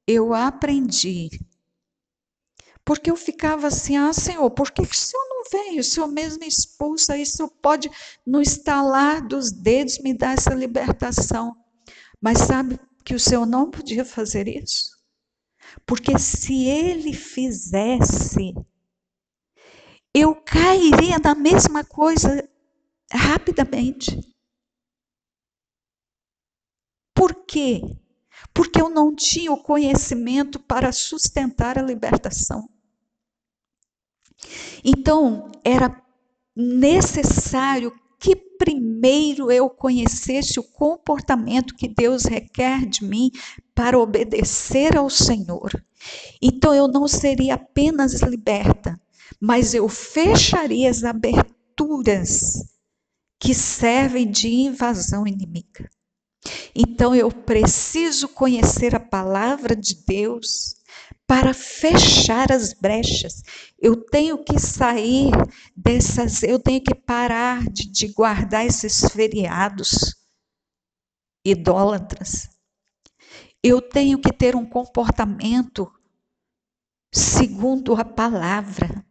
eu 0.06 0.32
aprendi. 0.32 1.28
Porque 2.84 3.10
eu 3.10 3.16
ficava 3.16 3.66
assim, 3.66 3.96
ah, 3.98 4.12
Senhor, 4.12 4.50
por 4.50 4.70
que 4.70 4.80
o 4.80 4.94
Senhor 4.94 5.28
não 5.28 5.37
vem? 5.50 5.78
O 5.78 5.84
Senhor 5.84 6.06
mesmo 6.08 6.44
expulsa 6.44 7.16
isso, 7.16 7.48
pode 7.62 7.90
no 8.26 8.40
estalar 8.40 9.26
dos 9.26 9.50
dedos 9.50 9.98
me 9.98 10.14
dar 10.14 10.34
essa 10.34 10.54
libertação. 10.54 11.56
Mas 12.20 12.38
sabe 12.38 12.78
que 13.04 13.14
o 13.14 13.20
Senhor 13.20 13.46
não 13.46 13.70
podia 13.70 14.04
fazer 14.04 14.48
isso? 14.48 14.98
Porque 15.86 16.18
se 16.18 16.64
ele 16.64 17.12
fizesse, 17.12 18.54
eu 20.14 20.34
cairia 20.34 21.18
na 21.18 21.34
mesma 21.34 21.84
coisa 21.84 22.48
rapidamente. 23.12 24.18
Por 27.14 27.34
quê? 27.46 27.80
Porque 28.54 28.80
eu 28.80 28.88
não 28.88 29.14
tinha 29.14 29.52
o 29.52 29.62
conhecimento 29.62 30.60
para 30.60 30.92
sustentar 30.92 31.78
a 31.78 31.82
libertação. 31.82 32.68
Então, 34.90 35.52
era 35.62 36.02
necessário 36.56 37.92
que 38.18 38.34
primeiro 38.34 39.52
eu 39.52 39.68
conhecesse 39.68 40.58
o 40.58 40.62
comportamento 40.62 41.74
que 41.74 41.86
Deus 41.86 42.24
requer 42.24 42.86
de 42.86 43.04
mim 43.04 43.30
para 43.74 43.98
obedecer 43.98 44.96
ao 44.96 45.10
Senhor. 45.10 45.70
Então 46.40 46.74
eu 46.74 46.88
não 46.88 47.06
seria 47.06 47.54
apenas 47.54 48.22
liberta, 48.22 48.98
mas 49.38 49.74
eu 49.74 49.90
fecharia 49.90 50.88
as 50.88 51.04
aberturas 51.04 52.54
que 53.38 53.54
servem 53.54 54.28
de 54.28 54.48
invasão 54.48 55.26
inimiga. 55.26 55.88
Então 56.74 57.14
eu 57.14 57.30
preciso 57.30 58.26
conhecer 58.26 58.94
a 58.94 59.00
palavra 59.00 59.76
de 59.76 59.94
Deus 60.06 60.77
para 61.28 61.52
fechar 61.52 62.50
as 62.50 62.72
brechas. 62.72 63.42
Eu 63.78 64.02
tenho 64.02 64.42
que 64.42 64.58
sair 64.58 65.30
dessas, 65.76 66.42
eu 66.42 66.58
tenho 66.58 66.82
que 66.82 66.94
parar 66.94 67.62
de, 67.70 67.86
de 67.86 68.08
guardar 68.08 68.64
esses 68.64 69.00
feriados 69.12 70.16
idólatras. 71.44 72.48
Eu 73.62 73.82
tenho 73.82 74.18
que 74.18 74.32
ter 74.32 74.56
um 74.56 74.64
comportamento 74.64 75.92
segundo 77.12 77.94
a 77.94 78.04
palavra, 78.06 79.04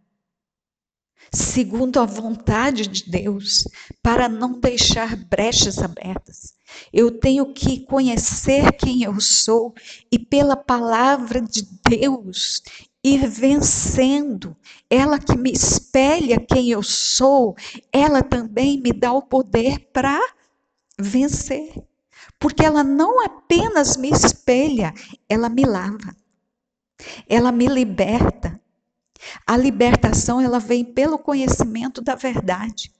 segundo 1.31 1.99
a 1.99 2.05
vontade 2.05 2.87
de 2.87 3.11
Deus, 3.11 3.67
para 4.01 4.27
não 4.27 4.59
deixar 4.59 5.15
brechas 5.15 5.77
abertas. 5.77 6.56
Eu 6.91 7.11
tenho 7.11 7.53
que 7.53 7.81
conhecer 7.85 8.71
quem 8.73 9.03
eu 9.03 9.19
sou 9.19 9.73
e, 10.11 10.17
pela 10.19 10.55
palavra 10.55 11.41
de 11.41 11.67
Deus, 11.89 12.61
ir 13.03 13.27
vencendo. 13.27 14.55
Ela 14.89 15.19
que 15.19 15.37
me 15.37 15.51
espelha 15.51 16.39
quem 16.39 16.69
eu 16.69 16.83
sou, 16.83 17.55
ela 17.91 18.21
também 18.21 18.79
me 18.79 18.91
dá 18.91 19.11
o 19.13 19.21
poder 19.21 19.89
para 19.91 20.19
vencer. 20.99 21.73
Porque 22.39 22.63
ela 22.63 22.83
não 22.83 23.23
apenas 23.23 23.97
me 23.97 24.09
espelha, 24.09 24.93
ela 25.27 25.49
me 25.49 25.63
lava. 25.63 26.15
Ela 27.27 27.51
me 27.51 27.67
liberta. 27.67 28.59
A 29.45 29.57
libertação 29.57 30.39
ela 30.39 30.59
vem 30.59 30.85
pelo 30.85 31.17
conhecimento 31.17 32.01
da 32.01 32.15
verdade. 32.15 32.91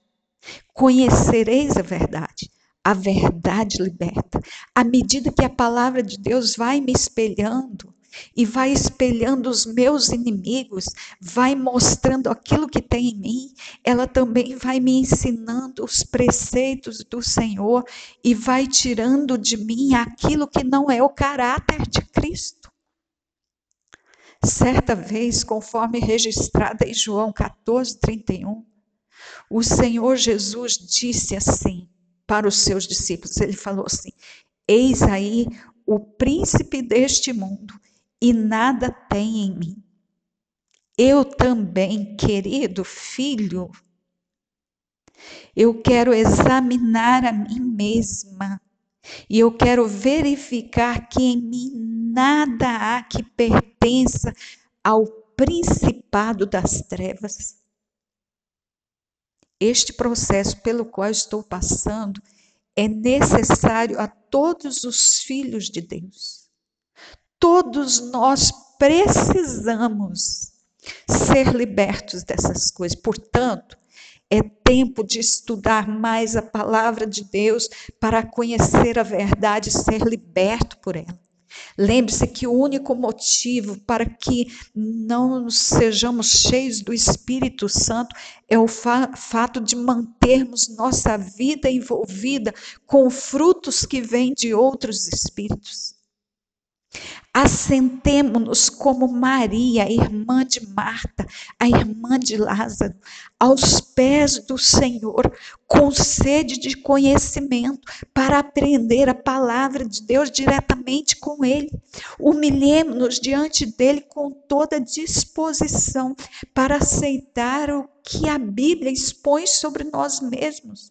Conhecereis 0.72 1.76
a 1.76 1.82
verdade. 1.82 2.50
A 2.84 2.94
verdade 2.94 3.82
liberta. 3.82 4.40
À 4.74 4.82
medida 4.82 5.32
que 5.32 5.44
a 5.44 5.50
palavra 5.50 6.02
de 6.02 6.18
Deus 6.18 6.56
vai 6.56 6.80
me 6.80 6.92
espelhando, 6.92 7.94
e 8.36 8.44
vai 8.44 8.72
espelhando 8.72 9.50
os 9.50 9.66
meus 9.66 10.08
inimigos, 10.08 10.86
vai 11.20 11.54
mostrando 11.54 12.28
aquilo 12.28 12.68
que 12.68 12.80
tem 12.80 13.10
em 13.10 13.18
mim, 13.18 13.54
ela 13.84 14.06
também 14.06 14.56
vai 14.56 14.80
me 14.80 15.00
ensinando 15.00 15.84
os 15.84 16.02
preceitos 16.02 17.04
do 17.04 17.22
Senhor 17.22 17.84
e 18.22 18.34
vai 18.34 18.66
tirando 18.66 19.36
de 19.36 19.56
mim 19.56 19.94
aquilo 19.94 20.48
que 20.48 20.64
não 20.64 20.90
é 20.90 21.02
o 21.02 21.10
caráter 21.10 21.82
de 21.86 22.00
Cristo. 22.02 22.70
Certa 24.44 24.94
vez, 24.94 25.42
conforme 25.42 25.98
registrada 25.98 26.86
em 26.86 26.94
João 26.94 27.32
14, 27.32 27.98
31, 27.98 28.64
o 29.50 29.62
Senhor 29.62 30.16
Jesus 30.16 30.74
disse 30.74 31.34
assim 31.34 31.88
para 32.28 32.46
os 32.46 32.58
seus 32.58 32.86
discípulos: 32.86 33.36
Ele 33.38 33.54
falou 33.54 33.86
assim: 33.86 34.12
Eis 34.68 35.02
aí 35.02 35.46
o 35.84 35.98
príncipe 35.98 36.82
deste 36.82 37.32
mundo 37.32 37.74
e 38.20 38.32
nada 38.32 38.92
tem 38.92 39.46
em 39.46 39.58
mim. 39.58 39.82
Eu 40.96 41.24
também, 41.24 42.16
querido 42.16 42.84
filho, 42.84 43.70
eu 45.56 45.80
quero 45.80 46.12
examinar 46.12 47.24
a 47.24 47.32
mim 47.32 47.60
mesma 47.60 48.60
e 49.30 49.38
eu 49.38 49.50
quero 49.56 49.88
verificar 49.88 51.08
que 51.08 51.22
em 51.22 51.40
mim 51.40 51.72
nada 52.12 52.98
há 52.98 53.02
que 53.02 53.22
pertença 53.22 54.32
ao 54.84 55.06
principado 55.36 56.44
das 56.44 56.82
trevas. 56.82 57.57
Este 59.60 59.92
processo 59.92 60.60
pelo 60.62 60.84
qual 60.84 61.10
estou 61.10 61.42
passando 61.42 62.22
é 62.76 62.86
necessário 62.86 63.98
a 63.98 64.06
todos 64.06 64.84
os 64.84 65.18
filhos 65.20 65.68
de 65.68 65.80
Deus. 65.80 66.48
Todos 67.38 68.00
nós 68.12 68.52
precisamos 68.78 70.52
ser 71.08 71.54
libertos 71.54 72.22
dessas 72.22 72.70
coisas. 72.70 72.96
Portanto, 72.96 73.76
é 74.30 74.42
tempo 74.42 75.02
de 75.02 75.18
estudar 75.18 75.88
mais 75.88 76.36
a 76.36 76.42
palavra 76.42 77.06
de 77.06 77.24
Deus 77.24 77.68
para 77.98 78.22
conhecer 78.22 78.98
a 78.98 79.02
verdade 79.02 79.70
e 79.70 79.72
ser 79.72 80.02
liberto 80.02 80.78
por 80.78 80.96
ela. 80.96 81.18
Lembre-se 81.80 82.26
que 82.26 82.44
o 82.44 82.52
único 82.52 82.92
motivo 82.96 83.78
para 83.86 84.04
que 84.04 84.48
não 84.74 85.48
sejamos 85.48 86.26
cheios 86.26 86.80
do 86.80 86.92
Espírito 86.92 87.68
Santo 87.68 88.16
é 88.48 88.58
o 88.58 88.66
fa 88.66 89.12
fato 89.16 89.60
de 89.60 89.76
mantermos 89.76 90.76
nossa 90.76 91.16
vida 91.16 91.70
envolvida 91.70 92.52
com 92.84 93.08
frutos 93.08 93.86
que 93.86 94.00
vêm 94.00 94.34
de 94.34 94.52
outros 94.52 95.06
espíritos. 95.06 95.97
Assentemo-nos 97.32 98.68
como 98.68 99.06
Maria, 99.06 99.90
irmã 99.90 100.44
de 100.44 100.66
Marta, 100.74 101.26
a 101.60 101.68
irmã 101.68 102.18
de 102.18 102.36
Lázaro, 102.36 102.94
aos 103.38 103.80
pés 103.80 104.38
do 104.44 104.58
Senhor, 104.58 105.30
com 105.66 105.90
sede 105.90 106.58
de 106.58 106.76
conhecimento, 106.76 107.80
para 108.12 108.38
aprender 108.38 109.08
a 109.08 109.14
palavra 109.14 109.84
de 109.84 110.02
Deus 110.02 110.30
diretamente 110.30 111.16
com 111.16 111.44
Ele. 111.44 111.70
Humilhemos-nos 112.18 113.20
diante 113.20 113.66
dele 113.66 114.00
com 114.00 114.30
toda 114.30 114.80
disposição 114.80 116.16
para 116.52 116.78
aceitar 116.78 117.70
o 117.70 117.88
que 118.02 118.28
a 118.28 118.38
Bíblia 118.38 118.90
expõe 118.90 119.46
sobre 119.46 119.84
nós 119.84 120.20
mesmos 120.20 120.90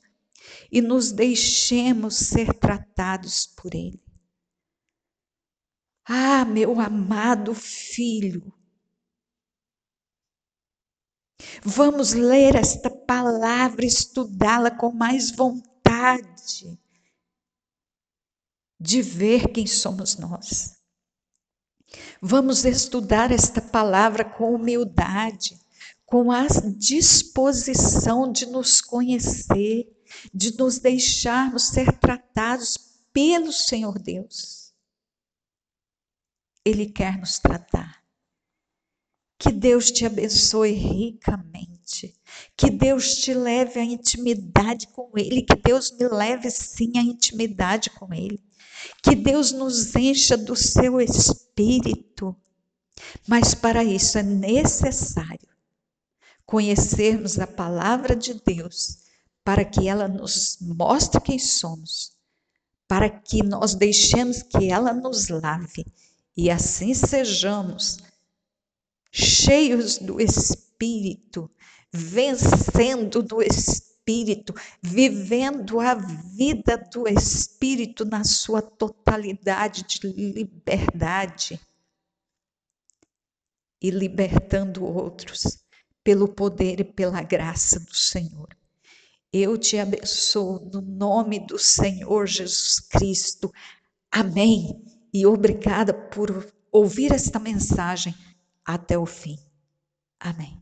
e 0.71 0.81
nos 0.81 1.11
deixemos 1.11 2.15
ser 2.15 2.53
tratados 2.53 3.47
por 3.47 3.73
Ele. 3.73 4.06
Ah, 6.09 6.45
meu 6.45 6.79
amado 6.79 7.53
filho, 7.53 8.53
vamos 11.61 12.13
ler 12.13 12.55
esta 12.55 12.89
palavra, 12.89 13.85
estudá-la 13.85 14.71
com 14.71 14.89
mais 14.89 15.31
vontade 15.31 16.79
de 18.79 19.01
ver 19.01 19.51
quem 19.51 19.67
somos 19.67 20.17
nós. 20.17 20.77
Vamos 22.21 22.63
estudar 22.63 23.31
esta 23.31 23.61
palavra 23.61 24.23
com 24.23 24.55
humildade, 24.55 25.59
com 26.05 26.31
a 26.31 26.47
disposição 26.77 28.31
de 28.31 28.45
nos 28.45 28.79
conhecer, 28.79 29.93
de 30.33 30.57
nos 30.57 30.79
deixarmos 30.79 31.67
ser 31.67 31.99
tratados 31.99 32.77
pelo 33.11 33.51
Senhor 33.51 33.99
Deus. 33.99 34.66
Ele 36.67 36.85
quer 36.87 37.17
nos 37.17 37.39
tratar. 37.39 38.03
Que 39.39 39.53
Deus 39.53 39.89
te 39.89 40.05
abençoe 40.05 40.71
ricamente. 40.71 42.13
Que 42.57 42.69
Deus 42.69 43.15
te 43.19 43.33
leve 43.33 43.79
à 43.79 43.83
intimidade 43.85 44.87
com 44.87 45.09
Ele. 45.15 45.43
Que 45.43 45.55
Deus 45.55 45.91
me 45.91 46.09
leve 46.09 46.51
sim 46.51 46.97
à 46.97 47.01
intimidade 47.01 47.89
com 47.91 48.13
Ele. 48.13 48.43
Que 49.01 49.15
Deus 49.15 49.53
nos 49.53 49.95
encha 49.95 50.35
do 50.35 50.57
seu 50.57 50.99
espírito. 50.99 52.35
Mas 53.25 53.55
para 53.55 53.81
isso 53.81 54.17
é 54.17 54.23
necessário 54.23 55.47
conhecermos 56.45 57.39
a 57.39 57.47
palavra 57.47 58.13
de 58.13 58.33
Deus, 58.33 58.97
para 59.43 59.63
que 59.63 59.87
ela 59.87 60.07
nos 60.07 60.57
mostre 60.61 61.21
quem 61.21 61.39
somos, 61.39 62.11
para 62.87 63.09
que 63.09 63.43
nós 63.43 63.73
deixemos 63.73 64.41
que 64.41 64.69
ela 64.69 64.93
nos 64.93 65.29
lave 65.29 65.85
e 66.37 66.51
assim 66.51 66.93
sejamos 66.93 67.97
cheios 69.11 69.97
do 69.97 70.21
Espírito, 70.21 71.49
vencendo 71.91 73.23
do 73.23 73.41
Espírito, 73.41 74.53
vivendo 74.79 75.79
a 75.79 75.95
vida 75.95 76.77
do 76.77 77.07
Espírito 77.07 78.05
na 78.05 78.23
sua 78.23 78.61
totalidade 78.61 79.83
de 79.83 80.07
liberdade 80.07 81.59
e 83.81 83.89
libertando 83.89 84.85
outros 84.85 85.57
pelo 86.03 86.27
poder 86.27 86.79
e 86.79 86.83
pela 86.83 87.23
graça 87.23 87.79
do 87.79 87.95
Senhor. 87.95 88.55
Eu 89.33 89.57
te 89.57 89.79
abençoo 89.79 90.59
no 90.71 90.81
nome 90.81 91.39
do 91.39 91.57
Senhor 91.57 92.27
Jesus 92.27 92.79
Cristo. 92.79 93.51
Amém 94.11 94.96
e 95.13 95.25
obrigada 95.25 95.93
por 95.93 96.47
ouvir 96.71 97.11
esta 97.11 97.39
mensagem 97.39 98.15
até 98.65 98.97
o 98.97 99.05
fim. 99.05 99.37
Amém. 100.19 100.59